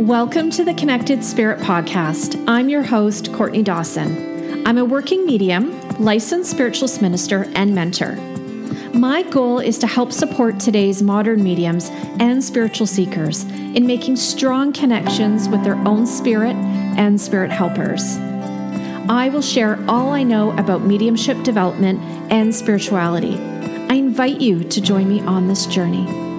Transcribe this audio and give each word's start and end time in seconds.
Welcome 0.00 0.50
to 0.52 0.64
the 0.64 0.72
Connected 0.72 1.22
Spirit 1.22 1.58
Podcast. 1.58 2.42
I'm 2.48 2.70
your 2.70 2.82
host, 2.82 3.34
Courtney 3.34 3.62
Dawson. 3.62 4.66
I'm 4.66 4.78
a 4.78 4.84
working 4.84 5.26
medium, 5.26 5.78
licensed 5.98 6.50
spiritualist 6.50 7.02
minister, 7.02 7.44
and 7.54 7.74
mentor. 7.74 8.12
My 8.94 9.22
goal 9.24 9.58
is 9.58 9.78
to 9.80 9.86
help 9.86 10.10
support 10.10 10.58
today's 10.58 11.02
modern 11.02 11.44
mediums 11.44 11.90
and 12.18 12.42
spiritual 12.42 12.86
seekers 12.86 13.44
in 13.44 13.86
making 13.86 14.16
strong 14.16 14.72
connections 14.72 15.50
with 15.50 15.62
their 15.64 15.76
own 15.86 16.06
spirit 16.06 16.56
and 16.96 17.20
spirit 17.20 17.50
helpers. 17.50 18.16
I 19.10 19.28
will 19.30 19.42
share 19.42 19.78
all 19.86 20.12
I 20.12 20.22
know 20.22 20.52
about 20.56 20.80
mediumship 20.80 21.42
development 21.42 22.00
and 22.32 22.54
spirituality. 22.54 23.38
I 23.38 23.96
invite 23.96 24.40
you 24.40 24.64
to 24.64 24.80
join 24.80 25.10
me 25.10 25.20
on 25.20 25.46
this 25.46 25.66
journey. 25.66 26.29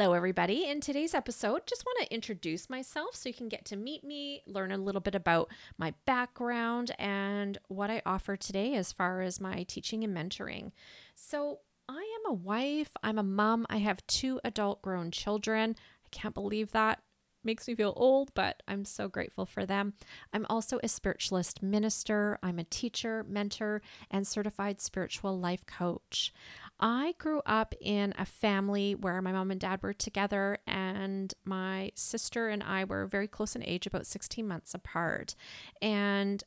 Hello, 0.00 0.14
everybody. 0.14 0.64
In 0.66 0.80
today's 0.80 1.12
episode, 1.12 1.66
just 1.66 1.84
want 1.84 1.98
to 2.00 2.14
introduce 2.14 2.70
myself 2.70 3.14
so 3.14 3.28
you 3.28 3.34
can 3.34 3.50
get 3.50 3.66
to 3.66 3.76
meet 3.76 4.02
me, 4.02 4.40
learn 4.46 4.72
a 4.72 4.78
little 4.78 5.02
bit 5.02 5.14
about 5.14 5.50
my 5.76 5.92
background, 6.06 6.90
and 6.98 7.58
what 7.68 7.90
I 7.90 8.00
offer 8.06 8.34
today 8.34 8.76
as 8.76 8.92
far 8.92 9.20
as 9.20 9.42
my 9.42 9.62
teaching 9.64 10.02
and 10.02 10.16
mentoring. 10.16 10.72
So, 11.14 11.58
I 11.86 11.96
am 11.96 12.30
a 12.30 12.32
wife, 12.32 12.92
I'm 13.02 13.18
a 13.18 13.22
mom, 13.22 13.66
I 13.68 13.76
have 13.76 14.06
two 14.06 14.40
adult 14.42 14.80
grown 14.80 15.10
children. 15.10 15.76
I 16.06 16.08
can't 16.10 16.32
believe 16.32 16.72
that. 16.72 17.02
Makes 17.42 17.68
me 17.68 17.74
feel 17.74 17.94
old, 17.96 18.34
but 18.34 18.62
I'm 18.68 18.84
so 18.84 19.08
grateful 19.08 19.46
for 19.46 19.64
them. 19.64 19.94
I'm 20.32 20.44
also 20.50 20.78
a 20.82 20.88
spiritualist 20.88 21.62
minister. 21.62 22.38
I'm 22.42 22.58
a 22.58 22.64
teacher, 22.64 23.24
mentor, 23.26 23.80
and 24.10 24.26
certified 24.26 24.80
spiritual 24.80 25.38
life 25.38 25.64
coach. 25.64 26.34
I 26.78 27.14
grew 27.18 27.40
up 27.46 27.74
in 27.80 28.12
a 28.18 28.26
family 28.26 28.94
where 28.94 29.22
my 29.22 29.32
mom 29.32 29.50
and 29.50 29.60
dad 29.60 29.82
were 29.82 29.94
together, 29.94 30.58
and 30.66 31.32
my 31.44 31.92
sister 31.94 32.48
and 32.48 32.62
I 32.62 32.84
were 32.84 33.06
very 33.06 33.28
close 33.28 33.56
in 33.56 33.64
age, 33.64 33.86
about 33.86 34.06
16 34.06 34.46
months 34.46 34.74
apart. 34.74 35.34
And 35.80 36.44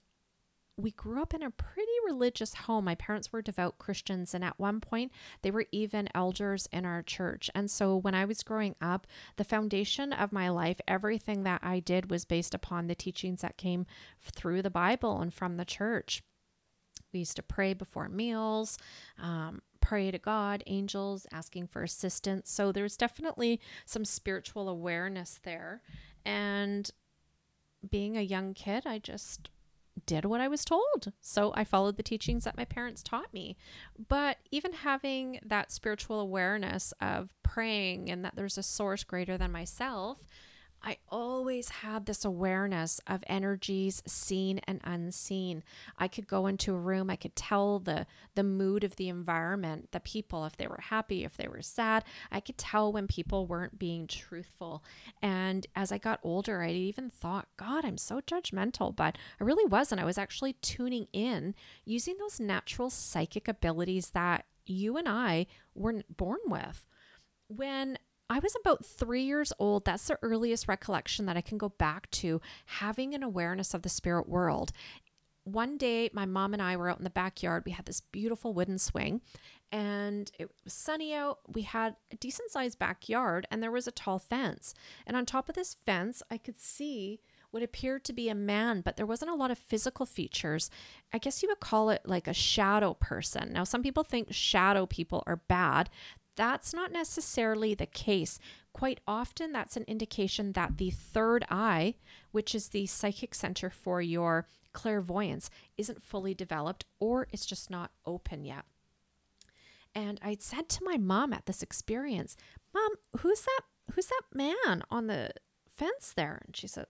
we 0.76 0.92
grew 0.92 1.22
up 1.22 1.34
in 1.34 1.44
a 1.44 1.52
pretty 1.52 1.92
religious 2.06 2.54
home. 2.54 2.86
My 2.86 2.96
parents 2.96 3.32
were 3.32 3.42
devout 3.42 3.78
Christians, 3.78 4.34
and 4.34 4.44
at 4.44 4.60
one 4.60 4.80
point, 4.80 5.12
they 5.42 5.52
were 5.52 5.68
even 5.72 6.10
elders 6.16 6.68
in 6.72 6.86
our 6.86 7.04
church. 7.04 7.50
And 7.54 7.70
so, 7.70 7.96
when 7.96 8.16
I 8.16 8.26
was 8.26 8.44
growing 8.44 8.76
up, 8.82 9.06
the 9.36 9.44
foundation 9.44 10.12
of 10.12 10.32
my 10.32 10.50
life, 10.50 10.82
everything 10.88 11.44
that 11.44 11.62
I 11.64 11.80
did 11.80 12.10
was 12.10 12.26
based 12.26 12.56
upon 12.56 12.88
the 12.88 12.96
teachings 12.96 13.42
that 13.42 13.58
came 13.58 13.86
through 14.20 14.64
the 14.64 14.72
Bible 14.72 15.22
and 15.22 15.34
from 15.34 15.58
the 15.58 15.66
church. 15.66 16.24
We 17.12 17.20
used 17.20 17.36
to 17.36 17.44
pray 17.44 17.74
before 17.74 18.10
meals, 18.10 18.80
um, 19.22 19.62
pray 19.80 20.10
to 20.10 20.18
God, 20.18 20.64
angels, 20.66 21.28
asking 21.32 21.68
for 21.68 21.84
assistance. 21.84 22.50
So 22.50 22.72
there's 22.72 22.98
definitely 22.98 23.60
some 23.86 24.06
spiritual 24.06 24.68
awareness 24.68 25.40
there. 25.44 25.84
And 26.26 26.90
being 27.88 28.18
a 28.18 28.22
young 28.22 28.56
kid, 28.56 28.88
I 28.88 28.98
just 28.98 29.50
did 30.06 30.26
what 30.26 30.42
I 30.42 30.48
was 30.48 30.66
told. 30.66 31.12
So 31.22 31.54
I 31.56 31.64
followed 31.64 31.98
the 31.98 32.04
teachings 32.04 32.44
that 32.44 32.58
my 32.58 32.66
parents 32.66 33.04
taught 33.04 33.34
me. 33.34 33.58
But 34.08 34.38
even 34.52 34.74
having 34.74 35.40
that 35.46 35.72
spiritual 35.72 36.20
awareness 36.20 36.94
of 37.02 37.34
praying 37.44 38.10
and 38.10 38.24
that 38.26 38.36
there's 38.36 38.58
a 38.58 38.64
source 38.64 39.04
greater 39.04 39.38
than 39.38 39.52
myself, 39.52 40.26
I 40.84 40.98
always 41.08 41.70
had 41.70 42.06
this 42.06 42.26
awareness 42.26 43.00
of 43.08 43.24
energies 43.28 44.04
seen 44.06 44.60
and 44.68 44.82
unseen. 44.84 45.64
I 45.98 46.10
could 46.10 46.28
go 46.28 46.46
into 46.46 46.74
a 46.74 46.80
room, 46.80 47.10
I 47.10 47.16
could 47.16 47.36
tell 47.36 47.80
the 47.80 48.06
the 48.36 48.44
mood 48.44 48.84
of 48.84 48.98
the 48.98 49.08
environment, 49.08 49.90
the 49.92 50.00
people 50.00 50.44
if 50.46 50.58
they 50.58 50.68
were 50.68 50.82
happy, 50.90 51.24
if 51.24 51.38
they 51.38 51.48
were 51.48 51.62
sad. 51.62 52.04
I 52.32 52.40
could 52.42 52.58
tell 52.58 52.92
when 52.92 53.08
people 53.08 53.48
weren't 53.48 53.80
being 53.80 54.08
truthful. 54.08 54.84
And 55.22 55.66
as 55.76 55.92
I 55.92 55.98
got 55.98 56.20
older, 56.24 56.62
I 56.62 56.72
even 56.72 57.10
thought, 57.10 57.48
god, 57.56 57.86
I'm 57.86 57.98
so 57.98 58.20
judgmental, 58.20 58.94
but 58.94 59.18
I 59.40 59.44
really 59.44 59.66
wasn't. 59.66 60.02
I 60.02 60.06
was 60.06 60.18
actually 60.18 60.54
tuning 60.54 61.08
in 61.14 61.56
using 61.86 62.18
those 62.18 62.40
natural 62.40 62.90
psychic 62.90 63.48
abilities 63.48 64.10
that 64.10 64.46
you 64.66 64.98
and 64.98 65.08
I 65.08 65.48
were 65.76 66.04
born 66.10 66.40
with. 66.46 66.86
When 67.48 67.98
I 68.30 68.40
was 68.40 68.56
about 68.60 68.86
three 68.86 69.24
years 69.24 69.54
old. 69.60 69.86
That's 69.86 70.08
the 70.08 70.18
earliest 70.22 70.68
recollection 70.68 71.26
that 71.26 71.38
I 71.38 71.42
can 71.42 71.58
go 71.58 71.70
back 71.70 72.10
to 72.12 72.42
having 72.66 73.14
an 73.14 73.24
awareness 73.24 73.74
of 73.74 73.82
the 73.82 73.90
spirit 73.90 74.28
world. 74.28 74.72
One 75.44 75.78
day, 75.78 76.10
my 76.14 76.26
mom 76.26 76.54
and 76.54 76.62
I 76.62 76.78
were 76.78 76.90
out 76.90 77.00
in 77.00 77.04
the 77.04 77.10
backyard. 77.10 77.64
We 77.66 77.74
had 77.74 77.86
this 77.86 78.00
beautiful 78.00 78.54
wooden 78.54 78.80
swing, 78.80 79.22
and 79.74 80.32
it 80.40 80.50
was 80.64 80.74
sunny 80.74 81.14
out. 81.14 81.40
We 81.54 81.64
had 81.64 81.98
a 82.12 82.16
decent 82.16 82.50
sized 82.50 82.80
backyard, 82.80 83.46
and 83.52 83.62
there 83.62 83.72
was 83.72 83.88
a 83.88 83.92
tall 83.92 84.20
fence. 84.20 84.74
And 85.06 85.18
on 85.18 85.26
top 85.26 85.50
of 85.50 85.56
this 85.56 85.74
fence, 85.74 86.24
I 86.32 86.38
could 86.38 86.58
see 86.58 87.20
what 87.52 87.62
appeared 87.62 88.04
to 88.06 88.14
be 88.14 88.30
a 88.30 88.36
man, 88.36 88.82
but 88.82 88.96
there 88.96 89.06
wasn't 89.06 89.30
a 89.30 89.36
lot 89.36 89.52
of 89.52 89.60
physical 89.60 90.06
features. 90.06 90.72
I 91.14 91.20
guess 91.20 91.44
you 91.44 91.50
would 91.50 91.60
call 91.60 91.90
it 91.92 92.02
like 92.06 92.28
a 92.28 92.34
shadow 92.34 92.96
person. 92.96 93.54
Now, 93.54 93.64
some 93.64 93.84
people 93.84 94.04
think 94.04 94.34
shadow 94.34 94.86
people 94.86 95.24
are 95.28 95.36
bad. 95.36 95.90
That's 96.36 96.74
not 96.74 96.92
necessarily 96.92 97.76
the 97.76 97.86
case. 97.86 98.40
Quite 98.74 99.00
often, 99.08 99.52
that's 99.52 99.78
an 99.78 99.86
indication 99.88 100.54
that 100.54 100.78
the 100.78 100.90
third 100.90 101.46
eye, 101.50 101.96
which 102.32 102.56
is 102.56 102.70
the 102.70 102.88
psychic 102.88 103.36
center 103.36 103.70
for 103.70 104.02
your 104.02 104.48
clairvoyance, 104.74 105.50
isn't 105.78 106.02
fully 106.02 106.34
developed 106.34 106.86
or 107.00 107.28
it's 107.32 107.46
just 107.46 107.70
not 107.70 107.92
open 108.06 108.44
yet. 108.44 108.66
And 109.96 110.20
I 110.24 110.38
said 110.40 110.70
to 110.70 110.84
my 110.84 110.98
mom 110.98 111.34
at 111.34 111.46
this 111.46 111.62
experience, 111.62 112.36
Mom, 112.74 112.94
who's 113.20 113.42
that? 113.42 113.62
Who's 113.94 114.08
that 114.08 114.24
man 114.34 114.82
on 114.90 115.08
the 115.08 115.32
fence 115.68 116.14
there? 116.16 116.42
And 116.46 116.56
she 116.56 116.68
said, 116.68 116.88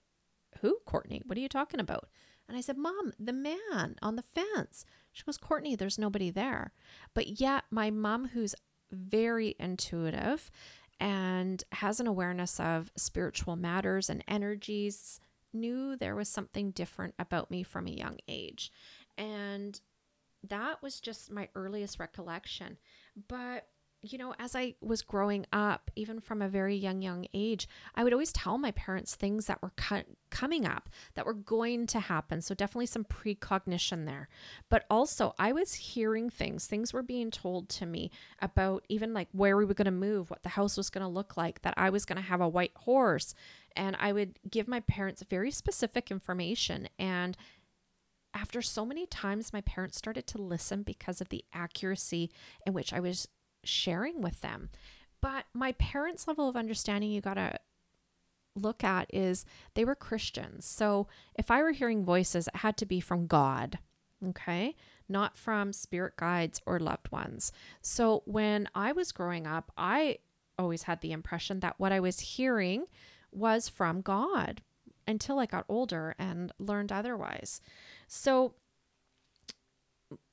Who, 0.61 0.77
Courtney? 0.85 1.21
What 1.25 1.37
are 1.37 1.41
you 1.41 1.49
talking 1.49 1.81
about? 1.81 2.07
And 2.47 2.57
I 2.57 2.61
said, 2.61 2.77
Mom, 2.77 3.13
the 3.19 3.33
man 3.33 3.95
on 4.01 4.15
the 4.15 4.21
fence. 4.21 4.85
She 5.11 5.23
goes, 5.23 5.37
Courtney, 5.37 5.75
there's 5.75 5.99
nobody 5.99 6.29
there. 6.29 6.71
But 7.13 7.39
yet, 7.39 7.65
my 7.69 7.89
mom, 7.91 8.29
who's 8.29 8.55
very 8.93 9.55
intuitive 9.59 10.51
and 10.99 11.63
has 11.73 11.99
an 11.99 12.07
awareness 12.07 12.59
of 12.59 12.91
spiritual 12.95 13.55
matters 13.55 14.09
and 14.09 14.23
energies, 14.27 15.19
knew 15.51 15.95
there 15.95 16.15
was 16.15 16.29
something 16.29 16.71
different 16.71 17.13
about 17.19 17.51
me 17.51 17.63
from 17.63 17.87
a 17.87 17.91
young 17.91 18.17
age. 18.27 18.71
And 19.17 19.79
that 20.47 20.81
was 20.81 20.99
just 20.99 21.31
my 21.31 21.49
earliest 21.55 21.99
recollection. 21.99 22.77
But 23.27 23.67
you 24.03 24.17
know, 24.17 24.35
as 24.37 24.53
I 24.53 24.75
was 24.81 25.01
growing 25.01 25.45
up, 25.53 25.89
even 25.95 26.19
from 26.19 26.41
a 26.41 26.49
very 26.49 26.75
young, 26.75 27.01
young 27.01 27.25
age, 27.33 27.69
I 27.95 28.03
would 28.03 28.11
always 28.11 28.33
tell 28.33 28.57
my 28.57 28.71
parents 28.71 29.15
things 29.15 29.45
that 29.45 29.61
were 29.61 29.71
coming 30.29 30.65
up, 30.65 30.89
that 31.15 31.25
were 31.25 31.33
going 31.33 31.87
to 31.87 32.01
happen. 32.01 32.41
So, 32.41 32.53
definitely 32.53 32.87
some 32.87 33.05
precognition 33.05 34.05
there. 34.05 34.27
But 34.69 34.85
also, 34.89 35.33
I 35.39 35.53
was 35.53 35.73
hearing 35.75 36.29
things, 36.29 36.67
things 36.67 36.91
were 36.91 37.01
being 37.01 37.31
told 37.31 37.69
to 37.69 37.85
me 37.85 38.11
about 38.39 38.83
even 38.89 39.13
like 39.13 39.29
where 39.31 39.55
we 39.55 39.63
were 39.65 39.73
going 39.73 39.85
to 39.85 39.91
move, 39.91 40.29
what 40.29 40.43
the 40.43 40.49
house 40.49 40.75
was 40.75 40.89
going 40.89 41.03
to 41.03 41.07
look 41.07 41.37
like, 41.37 41.61
that 41.61 41.73
I 41.77 41.89
was 41.89 42.03
going 42.03 42.17
to 42.17 42.27
have 42.27 42.41
a 42.41 42.49
white 42.49 42.73
horse. 42.75 43.33
And 43.75 43.95
I 43.99 44.11
would 44.11 44.37
give 44.49 44.67
my 44.67 44.81
parents 44.81 45.23
very 45.23 45.49
specific 45.49 46.11
information. 46.11 46.89
And 46.99 47.37
after 48.33 48.61
so 48.61 48.85
many 48.85 49.05
times, 49.05 49.53
my 49.53 49.61
parents 49.61 49.97
started 49.97 50.27
to 50.27 50.41
listen 50.41 50.83
because 50.83 51.21
of 51.21 51.29
the 51.29 51.45
accuracy 51.53 52.31
in 52.65 52.73
which 52.73 52.91
I 52.91 52.99
was 52.99 53.27
sharing 53.63 54.21
with 54.21 54.41
them. 54.41 54.69
But 55.21 55.45
my 55.53 55.71
parents' 55.73 56.27
level 56.27 56.49
of 56.49 56.55
understanding, 56.55 57.11
you 57.11 57.21
got 57.21 57.35
to 57.35 57.57
look 58.55 58.83
at 58.83 59.07
is 59.13 59.45
they 59.73 59.85
were 59.85 59.95
Christians. 59.95 60.65
So 60.65 61.07
if 61.35 61.49
I 61.49 61.61
were 61.61 61.71
hearing 61.71 62.05
voices, 62.05 62.47
it 62.47 62.57
had 62.57 62.77
to 62.77 62.85
be 62.85 62.99
from 62.99 63.27
God, 63.27 63.79
okay? 64.27 64.75
Not 65.09 65.37
from 65.37 65.73
spirit 65.73 66.17
guides 66.17 66.61
or 66.65 66.79
loved 66.79 67.11
ones. 67.11 67.51
So 67.81 68.21
when 68.25 68.67
I 68.75 68.91
was 68.91 69.11
growing 69.11 69.47
up, 69.47 69.71
I 69.77 70.19
always 70.59 70.83
had 70.83 71.01
the 71.01 71.11
impression 71.11 71.61
that 71.61 71.79
what 71.79 71.91
I 71.91 71.99
was 71.99 72.19
hearing 72.19 72.85
was 73.31 73.67
from 73.69 74.01
God 74.01 74.61
until 75.07 75.39
I 75.39 75.45
got 75.45 75.65
older 75.67 76.15
and 76.19 76.51
learned 76.59 76.91
otherwise. 76.91 77.59
So 78.07 78.53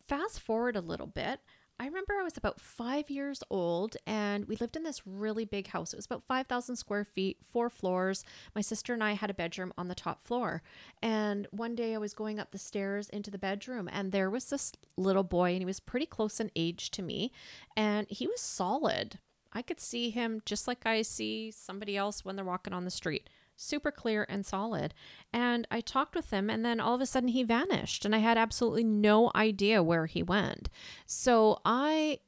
fast 0.06 0.40
forward 0.40 0.76
a 0.76 0.80
little 0.80 1.06
bit, 1.06 1.40
I 1.80 1.86
remember 1.86 2.12
I 2.20 2.22
was 2.22 2.36
about 2.36 2.60
five 2.60 3.08
years 3.08 3.42
old 3.48 3.96
and 4.06 4.44
we 4.44 4.56
lived 4.56 4.76
in 4.76 4.82
this 4.82 5.06
really 5.06 5.46
big 5.46 5.68
house. 5.68 5.94
It 5.94 5.96
was 5.96 6.04
about 6.04 6.22
5,000 6.22 6.76
square 6.76 7.06
feet, 7.06 7.38
four 7.42 7.70
floors. 7.70 8.22
My 8.54 8.60
sister 8.60 8.92
and 8.92 9.02
I 9.02 9.12
had 9.12 9.30
a 9.30 9.34
bedroom 9.34 9.72
on 9.78 9.88
the 9.88 9.94
top 9.94 10.22
floor. 10.22 10.62
And 11.00 11.46
one 11.52 11.74
day 11.74 11.94
I 11.94 11.98
was 11.98 12.12
going 12.12 12.38
up 12.38 12.50
the 12.50 12.58
stairs 12.58 13.08
into 13.08 13.30
the 13.30 13.38
bedroom 13.38 13.88
and 13.90 14.12
there 14.12 14.28
was 14.28 14.50
this 14.50 14.72
little 14.98 15.24
boy 15.24 15.52
and 15.52 15.60
he 15.60 15.64
was 15.64 15.80
pretty 15.80 16.04
close 16.04 16.38
in 16.38 16.50
age 16.54 16.90
to 16.90 17.02
me 17.02 17.32
and 17.74 18.06
he 18.10 18.26
was 18.26 18.42
solid. 18.42 19.18
I 19.50 19.62
could 19.62 19.80
see 19.80 20.10
him 20.10 20.42
just 20.44 20.68
like 20.68 20.84
I 20.84 21.00
see 21.00 21.50
somebody 21.50 21.96
else 21.96 22.26
when 22.26 22.36
they're 22.36 22.44
walking 22.44 22.74
on 22.74 22.84
the 22.84 22.90
street 22.90 23.30
super 23.60 23.90
clear 23.90 24.26
and 24.28 24.44
solid. 24.44 24.94
And 25.32 25.66
I 25.70 25.80
talked 25.80 26.14
with 26.14 26.30
him, 26.30 26.48
and 26.48 26.64
then 26.64 26.80
all 26.80 26.94
of 26.94 27.00
a 27.00 27.06
sudden 27.06 27.28
he 27.28 27.42
vanished, 27.42 28.04
and 28.04 28.14
I 28.14 28.18
had 28.18 28.38
absolutely 28.38 28.84
no 28.84 29.30
idea 29.34 29.82
where 29.82 30.06
he 30.06 30.22
went. 30.22 30.68
So 31.06 31.60
I 31.64 32.18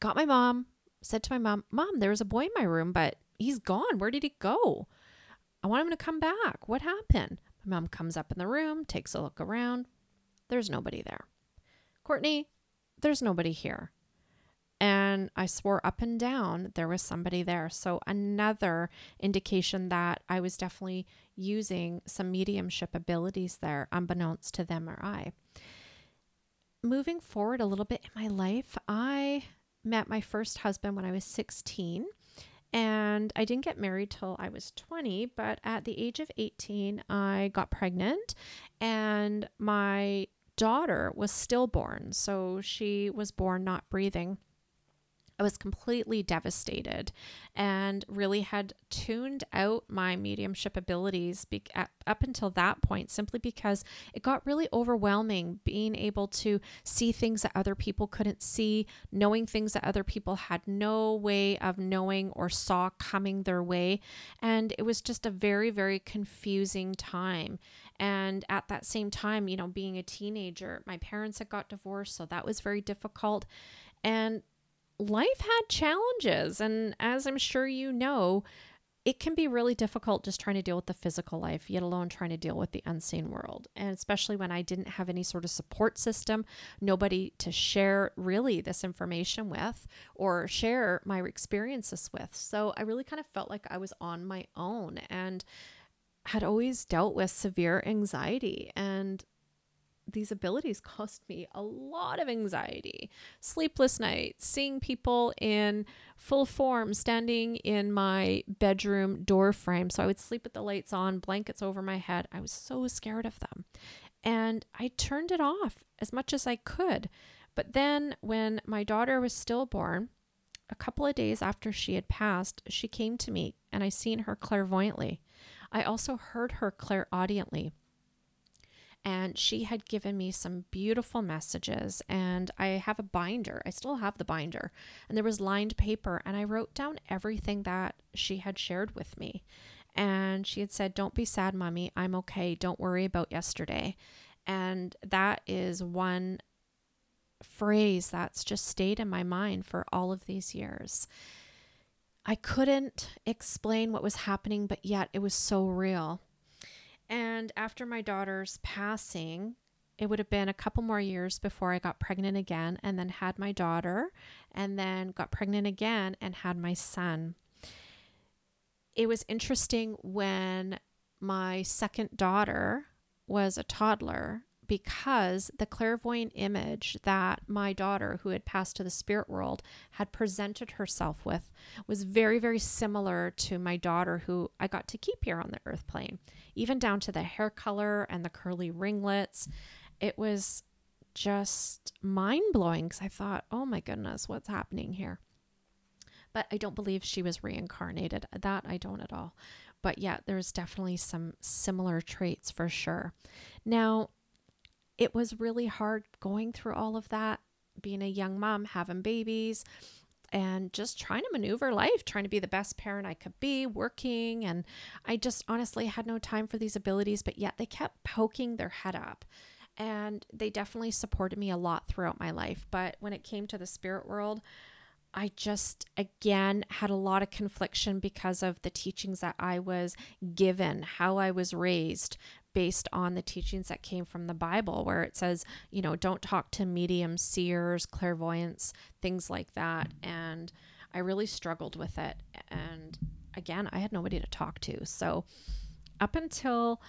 got 0.00 0.16
my 0.16 0.24
mom, 0.24 0.66
said 1.02 1.22
to 1.24 1.32
my 1.32 1.38
mom, 1.38 1.64
Mom, 1.70 1.98
there 1.98 2.10
was 2.10 2.20
a 2.20 2.26
boy 2.26 2.44
in 2.44 2.50
my 2.54 2.64
room, 2.64 2.92
but 2.92 3.16
he's 3.38 3.58
gone. 3.58 3.98
Where 3.98 4.10
did 4.10 4.22
he 4.22 4.34
go? 4.38 4.86
I 5.62 5.66
want 5.66 5.82
him 5.82 5.90
to 5.90 5.96
come 5.96 6.20
back. 6.20 6.68
What 6.68 6.82
happened? 6.82 7.38
My 7.64 7.76
mom 7.76 7.88
comes 7.88 8.16
up 8.16 8.30
in 8.30 8.38
the 8.38 8.46
room, 8.46 8.84
takes 8.84 9.14
a 9.14 9.20
look 9.20 9.40
around. 9.40 9.86
There's 10.48 10.70
nobody 10.70 11.02
there. 11.02 11.26
Courtney, 12.04 12.48
there's 13.00 13.20
nobody 13.20 13.50
here. 13.50 13.90
And 14.80 15.30
I 15.34 15.46
swore 15.46 15.80
up 15.86 16.02
and 16.02 16.20
down 16.20 16.72
there 16.74 16.88
was 16.88 17.00
somebody 17.00 17.42
there. 17.42 17.70
So, 17.70 18.00
another 18.06 18.90
indication 19.18 19.88
that 19.88 20.22
I 20.28 20.40
was 20.40 20.56
definitely 20.56 21.06
using 21.34 22.02
some 22.06 22.30
mediumship 22.30 22.94
abilities 22.94 23.58
there, 23.62 23.88
unbeknownst 23.90 24.52
to 24.54 24.64
them 24.64 24.88
or 24.88 24.98
I. 25.02 25.32
Moving 26.82 27.20
forward 27.20 27.60
a 27.60 27.66
little 27.66 27.84
bit 27.86 28.02
in 28.04 28.22
my 28.22 28.28
life, 28.28 28.76
I 28.86 29.44
met 29.82 30.08
my 30.08 30.20
first 30.20 30.58
husband 30.58 30.94
when 30.96 31.04
I 31.04 31.12
was 31.12 31.24
16. 31.24 32.04
And 32.72 33.32
I 33.34 33.44
didn't 33.44 33.64
get 33.64 33.78
married 33.78 34.10
till 34.10 34.36
I 34.38 34.50
was 34.50 34.72
20, 34.76 35.26
but 35.36 35.60
at 35.64 35.84
the 35.84 35.98
age 35.98 36.20
of 36.20 36.30
18, 36.36 37.02
I 37.08 37.50
got 37.54 37.70
pregnant 37.70 38.34
and 38.80 39.48
my 39.58 40.26
daughter 40.56 41.12
was 41.14 41.30
stillborn. 41.30 42.12
So 42.12 42.60
she 42.60 43.08
was 43.08 43.30
born 43.30 43.64
not 43.64 43.88
breathing. 43.88 44.38
I 45.38 45.42
was 45.42 45.58
completely 45.58 46.22
devastated 46.22 47.12
and 47.54 48.04
really 48.08 48.40
had 48.40 48.72
tuned 48.88 49.44
out 49.52 49.84
my 49.88 50.16
mediumship 50.16 50.76
abilities 50.76 51.44
be- 51.44 51.62
up 52.06 52.22
until 52.22 52.50
that 52.50 52.80
point 52.80 53.10
simply 53.10 53.38
because 53.38 53.84
it 54.14 54.22
got 54.22 54.46
really 54.46 54.68
overwhelming 54.72 55.60
being 55.64 55.94
able 55.94 56.26
to 56.28 56.60
see 56.84 57.12
things 57.12 57.42
that 57.42 57.52
other 57.54 57.74
people 57.74 58.06
couldn't 58.06 58.42
see, 58.42 58.86
knowing 59.12 59.46
things 59.46 59.74
that 59.74 59.84
other 59.84 60.04
people 60.04 60.36
had 60.36 60.62
no 60.66 61.14
way 61.14 61.58
of 61.58 61.78
knowing 61.78 62.30
or 62.30 62.48
saw 62.48 62.90
coming 62.98 63.42
their 63.42 63.62
way. 63.62 64.00
And 64.40 64.72
it 64.78 64.82
was 64.82 65.02
just 65.02 65.26
a 65.26 65.30
very, 65.30 65.70
very 65.70 65.98
confusing 65.98 66.94
time. 66.94 67.58
And 67.98 68.44
at 68.48 68.68
that 68.68 68.84
same 68.84 69.10
time, 69.10 69.48
you 69.48 69.56
know, 69.56 69.68
being 69.68 69.96
a 69.96 70.02
teenager, 70.02 70.82
my 70.86 70.98
parents 70.98 71.38
had 71.38 71.48
got 71.48 71.68
divorced, 71.68 72.16
so 72.16 72.26
that 72.26 72.44
was 72.44 72.60
very 72.60 72.80
difficult. 72.80 73.46
And 74.04 74.42
life 74.98 75.40
had 75.40 75.62
challenges. 75.68 76.60
And 76.60 76.96
as 76.98 77.26
I'm 77.26 77.38
sure 77.38 77.66
you 77.66 77.92
know, 77.92 78.44
it 79.06 79.20
can 79.20 79.36
be 79.36 79.46
really 79.46 79.76
difficult 79.76 80.24
just 80.24 80.40
trying 80.40 80.56
to 80.56 80.62
deal 80.62 80.74
with 80.74 80.86
the 80.86 80.92
physical 80.92 81.38
life, 81.38 81.70
yet 81.70 81.84
alone 81.84 82.08
trying 82.08 82.30
to 82.30 82.36
deal 82.36 82.56
with 82.56 82.72
the 82.72 82.82
unseen 82.84 83.30
world. 83.30 83.68
And 83.76 83.96
especially 83.96 84.34
when 84.34 84.50
I 84.50 84.62
didn't 84.62 84.88
have 84.88 85.08
any 85.08 85.22
sort 85.22 85.44
of 85.44 85.50
support 85.50 85.96
system, 85.96 86.44
nobody 86.80 87.32
to 87.38 87.52
share 87.52 88.10
really 88.16 88.60
this 88.60 88.82
information 88.82 89.48
with 89.48 89.86
or 90.16 90.48
share 90.48 91.02
my 91.04 91.20
experiences 91.20 92.10
with. 92.12 92.30
So 92.34 92.74
I 92.76 92.82
really 92.82 93.04
kind 93.04 93.20
of 93.20 93.26
felt 93.26 93.48
like 93.48 93.64
I 93.70 93.78
was 93.78 93.92
on 94.00 94.26
my 94.26 94.46
own 94.56 94.98
and 95.08 95.44
had 96.26 96.42
always 96.42 96.84
dealt 96.84 97.14
with 97.14 97.30
severe 97.30 97.84
anxiety. 97.86 98.72
And 98.74 99.24
these 100.10 100.30
abilities 100.30 100.80
cost 100.96 101.22
me 101.28 101.46
a 101.54 101.62
lot 101.62 102.20
of 102.20 102.28
anxiety. 102.28 103.10
Sleepless 103.40 104.00
nights, 104.00 104.46
seeing 104.46 104.80
people 104.80 105.32
in 105.40 105.84
full 106.16 106.46
form 106.46 106.94
standing 106.94 107.56
in 107.56 107.92
my 107.92 108.42
bedroom 108.48 109.22
door 109.24 109.52
frame. 109.52 109.90
So 109.90 110.02
I 110.02 110.06
would 110.06 110.18
sleep 110.18 110.44
with 110.44 110.54
the 110.54 110.62
lights 110.62 110.92
on, 110.92 111.18
blankets 111.18 111.62
over 111.62 111.82
my 111.82 111.98
head. 111.98 112.28
I 112.32 112.40
was 112.40 112.52
so 112.52 112.86
scared 112.88 113.26
of 113.26 113.40
them. 113.40 113.64
And 114.24 114.66
I 114.78 114.90
turned 114.96 115.30
it 115.30 115.40
off 115.40 115.84
as 115.98 116.12
much 116.12 116.32
as 116.32 116.46
I 116.46 116.56
could. 116.56 117.08
But 117.54 117.72
then 117.72 118.16
when 118.20 118.60
my 118.66 118.82
daughter 118.82 119.20
was 119.20 119.32
stillborn, 119.32 120.08
a 120.68 120.74
couple 120.74 121.06
of 121.06 121.14
days 121.14 121.42
after 121.42 121.72
she 121.72 121.94
had 121.94 122.08
passed, 122.08 122.62
she 122.68 122.88
came 122.88 123.16
to 123.18 123.30
me 123.30 123.54
and 123.72 123.84
I 123.84 123.88
seen 123.88 124.20
her 124.20 124.34
clairvoyantly. 124.34 125.20
I 125.72 125.82
also 125.82 126.16
heard 126.16 126.52
her 126.52 126.70
clairaudiently 126.70 127.72
and 129.06 129.38
she 129.38 129.62
had 129.62 129.86
given 129.86 130.16
me 130.16 130.32
some 130.32 130.64
beautiful 130.72 131.22
messages 131.22 132.02
and 132.08 132.50
i 132.58 132.66
have 132.66 132.98
a 132.98 133.04
binder. 133.04 133.62
I 133.64 133.70
still 133.70 133.96
have 133.96 134.18
the 134.18 134.24
binder 134.24 134.72
and 135.08 135.16
there 135.16 135.24
was 135.24 135.40
lined 135.40 135.76
paper 135.76 136.20
and 136.26 136.36
i 136.36 136.42
wrote 136.42 136.74
down 136.74 136.98
everything 137.08 137.62
that 137.62 137.94
she 138.14 138.38
had 138.38 138.58
shared 138.58 138.94
with 138.96 139.16
me. 139.16 139.44
And 139.94 140.46
she 140.46 140.60
had 140.60 140.72
said 140.72 140.92
don't 140.92 141.14
be 141.14 141.24
sad 141.24 141.54
mommy. 141.54 141.92
I'm 141.96 142.14
okay. 142.16 142.54
Don't 142.54 142.80
worry 142.80 143.04
about 143.04 143.32
yesterday. 143.32 143.96
And 144.46 144.94
that 145.06 145.40
is 145.46 145.82
one 145.82 146.40
phrase 147.42 148.10
that's 148.10 148.44
just 148.44 148.66
stayed 148.66 149.00
in 149.00 149.08
my 149.08 149.22
mind 149.22 149.66
for 149.66 149.86
all 149.92 150.12
of 150.12 150.26
these 150.26 150.54
years. 150.54 151.06
I 152.26 152.34
couldn't 152.34 153.10
explain 153.24 153.92
what 153.92 154.02
was 154.02 154.16
happening 154.16 154.66
but 154.66 154.84
yet 154.84 155.08
it 155.12 155.20
was 155.20 155.32
so 155.32 155.66
real 155.66 156.20
and 157.08 157.52
after 157.56 157.86
my 157.86 158.00
daughter's 158.00 158.58
passing, 158.62 159.56
it 159.98 160.08
would 160.10 160.18
have 160.18 160.30
been 160.30 160.48
a 160.48 160.54
couple 160.54 160.82
more 160.82 161.00
years 161.00 161.38
before 161.38 161.72
I 161.72 161.78
got 161.78 162.00
pregnant 162.00 162.36
again 162.36 162.78
and 162.82 162.98
then 162.98 163.08
had 163.08 163.38
my 163.38 163.52
daughter 163.52 164.12
and 164.52 164.78
then 164.78 165.10
got 165.10 165.30
pregnant 165.30 165.66
again 165.66 166.16
and 166.20 166.34
had 166.34 166.58
my 166.58 166.74
son. 166.74 167.34
It 168.94 169.06
was 169.06 169.24
interesting 169.28 169.96
when 170.02 170.78
my 171.20 171.62
second 171.62 172.10
daughter 172.16 172.86
was 173.26 173.56
a 173.56 173.62
toddler 173.62 174.42
because 174.66 175.50
the 175.58 175.66
clairvoyant 175.66 176.32
image 176.34 176.98
that 177.04 177.42
my 177.46 177.72
daughter, 177.72 178.20
who 178.22 178.30
had 178.30 178.44
passed 178.44 178.76
to 178.76 178.84
the 178.84 178.90
spirit 178.90 179.28
world, 179.28 179.62
had 179.92 180.12
presented 180.12 180.72
herself 180.72 181.24
with 181.24 181.50
was 181.86 182.02
very, 182.02 182.38
very 182.38 182.58
similar 182.58 183.32
to 183.36 183.58
my 183.58 183.76
daughter, 183.76 184.22
who 184.26 184.50
I 184.58 184.66
got 184.66 184.88
to 184.88 184.98
keep 184.98 185.24
here 185.24 185.40
on 185.40 185.50
the 185.50 185.60
earth 185.66 185.86
plane, 185.86 186.18
even 186.54 186.78
down 186.78 187.00
to 187.00 187.12
the 187.12 187.22
hair 187.22 187.50
color 187.50 188.04
and 188.04 188.24
the 188.24 188.30
curly 188.30 188.70
ringlets. 188.70 189.48
It 190.00 190.18
was 190.18 190.62
just 191.14 191.92
mind 192.02 192.52
blowing 192.52 192.88
because 192.88 193.02
I 193.02 193.08
thought, 193.08 193.44
oh 193.50 193.64
my 193.64 193.80
goodness, 193.80 194.28
what's 194.28 194.48
happening 194.48 194.92
here? 194.92 195.18
But 196.32 196.46
I 196.52 196.58
don't 196.58 196.74
believe 196.74 197.02
she 197.02 197.22
was 197.22 197.42
reincarnated. 197.42 198.26
That 198.38 198.64
I 198.68 198.76
don't 198.76 199.00
at 199.00 199.12
all. 199.12 199.34
But 199.80 199.98
yeah, 199.98 200.18
there's 200.26 200.52
definitely 200.52 200.98
some 200.98 201.32
similar 201.40 202.00
traits 202.00 202.50
for 202.50 202.68
sure. 202.68 203.14
Now, 203.64 204.10
it 204.98 205.14
was 205.14 205.40
really 205.40 205.66
hard 205.66 206.04
going 206.20 206.52
through 206.52 206.74
all 206.74 206.96
of 206.96 207.08
that, 207.10 207.40
being 207.80 208.02
a 208.02 208.06
young 208.06 208.38
mom, 208.38 208.64
having 208.64 209.02
babies, 209.02 209.64
and 210.32 210.72
just 210.72 210.98
trying 210.98 211.22
to 211.22 211.28
maneuver 211.32 211.72
life, 211.72 212.04
trying 212.04 212.24
to 212.24 212.30
be 212.30 212.38
the 212.38 212.48
best 212.48 212.76
parent 212.76 213.06
I 213.06 213.14
could 213.14 213.38
be, 213.38 213.66
working. 213.66 214.44
And 214.44 214.64
I 215.04 215.16
just 215.16 215.44
honestly 215.48 215.86
had 215.86 216.06
no 216.06 216.18
time 216.18 216.46
for 216.46 216.58
these 216.58 216.76
abilities, 216.76 217.22
but 217.22 217.38
yet 217.38 217.54
they 217.58 217.66
kept 217.66 218.02
poking 218.04 218.56
their 218.56 218.70
head 218.70 218.96
up. 218.96 219.24
And 219.78 220.24
they 220.32 220.48
definitely 220.48 220.90
supported 220.90 221.38
me 221.38 221.50
a 221.50 221.56
lot 221.56 221.86
throughout 221.86 222.18
my 222.18 222.30
life. 222.30 222.66
But 222.70 222.96
when 222.98 223.12
it 223.12 223.24
came 223.24 223.46
to 223.48 223.58
the 223.58 223.66
spirit 223.66 224.08
world, 224.08 224.40
I 225.16 225.32
just, 225.34 225.86
again, 225.96 226.64
had 226.68 226.90
a 226.90 226.94
lot 226.94 227.22
of 227.22 227.30
confliction 227.30 228.00
because 228.00 228.42
of 228.42 228.60
the 228.60 228.70
teachings 228.70 229.20
that 229.20 229.34
I 229.38 229.58
was 229.58 229.96
given, 230.34 230.82
how 230.82 231.16
I 231.16 231.30
was 231.30 231.54
raised, 231.54 232.18
based 232.52 232.86
on 232.92 233.14
the 233.14 233.22
teachings 233.22 233.68
that 233.68 233.82
came 233.82 234.04
from 234.04 234.26
the 234.26 234.34
Bible, 234.34 234.84
where 234.84 235.02
it 235.02 235.16
says, 235.16 235.44
you 235.70 235.80
know, 235.80 235.96
don't 235.96 236.20
talk 236.20 236.50
to 236.52 236.66
mediums, 236.66 237.22
seers, 237.22 237.86
clairvoyants, 237.86 238.74
things 239.00 239.30
like 239.30 239.54
that. 239.54 239.88
Mm-hmm. 239.88 240.08
And 240.08 240.52
I 240.94 240.98
really 240.98 241.26
struggled 241.26 241.76
with 241.76 241.98
it. 241.98 242.16
And 242.48 242.98
again, 243.36 243.70
I 243.72 243.78
had 243.78 243.92
nobody 243.92 244.20
to 244.20 244.26
talk 244.26 244.58
to. 244.60 244.84
So 244.84 245.24
up 245.98 246.14
until 246.14 246.80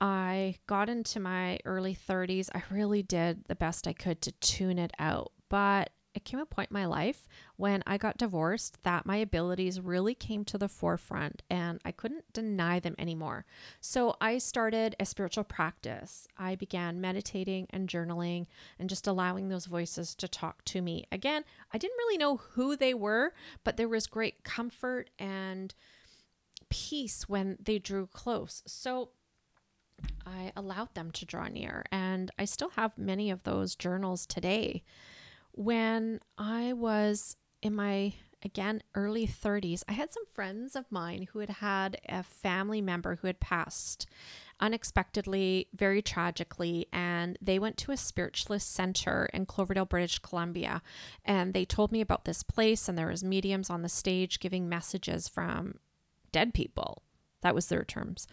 I 0.00 0.56
got 0.66 0.88
into 0.88 1.20
my 1.20 1.58
early 1.64 1.96
30s, 1.96 2.48
I 2.54 2.62
really 2.70 3.02
did 3.02 3.44
the 3.46 3.54
best 3.54 3.86
I 3.86 3.92
could 3.92 4.20
to 4.22 4.32
tune 4.32 4.78
it 4.78 4.92
out. 4.98 5.32
But 5.48 5.90
it 6.14 6.24
came 6.24 6.40
a 6.40 6.46
point 6.46 6.70
in 6.70 6.74
my 6.74 6.86
life 6.86 7.26
when 7.56 7.82
I 7.86 7.96
got 7.96 8.18
divorced 8.18 8.82
that 8.82 9.06
my 9.06 9.16
abilities 9.16 9.80
really 9.80 10.14
came 10.14 10.44
to 10.46 10.58
the 10.58 10.68
forefront 10.68 11.42
and 11.48 11.80
I 11.84 11.92
couldn't 11.92 12.32
deny 12.32 12.80
them 12.80 12.94
anymore. 12.98 13.44
So 13.80 14.16
I 14.20 14.38
started 14.38 14.94
a 14.98 15.06
spiritual 15.06 15.44
practice. 15.44 16.28
I 16.36 16.54
began 16.54 17.00
meditating 17.00 17.66
and 17.70 17.88
journaling 17.88 18.46
and 18.78 18.88
just 18.88 19.06
allowing 19.06 19.48
those 19.48 19.66
voices 19.66 20.14
to 20.16 20.28
talk 20.28 20.64
to 20.66 20.82
me. 20.82 21.06
Again, 21.10 21.44
I 21.72 21.78
didn't 21.78 21.98
really 21.98 22.18
know 22.18 22.36
who 22.36 22.76
they 22.76 22.94
were, 22.94 23.32
but 23.64 23.76
there 23.76 23.88
was 23.88 24.06
great 24.06 24.44
comfort 24.44 25.10
and 25.18 25.74
peace 26.68 27.28
when 27.28 27.56
they 27.62 27.78
drew 27.78 28.06
close. 28.06 28.62
So 28.66 29.10
I 30.26 30.52
allowed 30.56 30.94
them 30.94 31.10
to 31.12 31.24
draw 31.24 31.48
near, 31.48 31.84
and 31.92 32.30
I 32.38 32.44
still 32.44 32.70
have 32.70 32.98
many 32.98 33.30
of 33.30 33.44
those 33.44 33.76
journals 33.76 34.26
today 34.26 34.82
when 35.52 36.20
I 36.38 36.72
was 36.72 37.36
in 37.62 37.74
my 37.74 38.14
again, 38.44 38.82
early 38.94 39.26
30s. 39.26 39.82
I 39.88 39.92
had 39.92 40.12
some 40.12 40.26
friends 40.26 40.74
of 40.76 40.90
mine 40.90 41.28
who 41.32 41.38
had 41.38 41.50
had 41.50 42.00
a 42.08 42.22
family 42.22 42.80
member 42.80 43.16
who 43.16 43.26
had 43.26 43.40
passed 43.40 44.06
unexpectedly, 44.60 45.68
very 45.74 46.02
tragically, 46.02 46.86
and 46.92 47.36
they 47.40 47.58
went 47.58 47.76
to 47.78 47.92
a 47.92 47.96
spiritualist 47.96 48.72
center 48.72 49.28
in 49.32 49.46
Cloverdale, 49.46 49.84
British 49.84 50.18
Columbia, 50.18 50.82
and 51.24 51.52
they 51.54 51.64
told 51.64 51.90
me 51.90 52.00
about 52.00 52.24
this 52.24 52.42
place 52.42 52.88
and 52.88 52.96
there 52.96 53.08
was 53.08 53.24
mediums 53.24 53.70
on 53.70 53.82
the 53.82 53.88
stage 53.88 54.40
giving 54.40 54.68
messages 54.68 55.28
from 55.28 55.78
dead 56.30 56.54
people. 56.54 57.02
That 57.42 57.54
was 57.54 57.66
their 57.66 57.84
terms. 57.84 58.26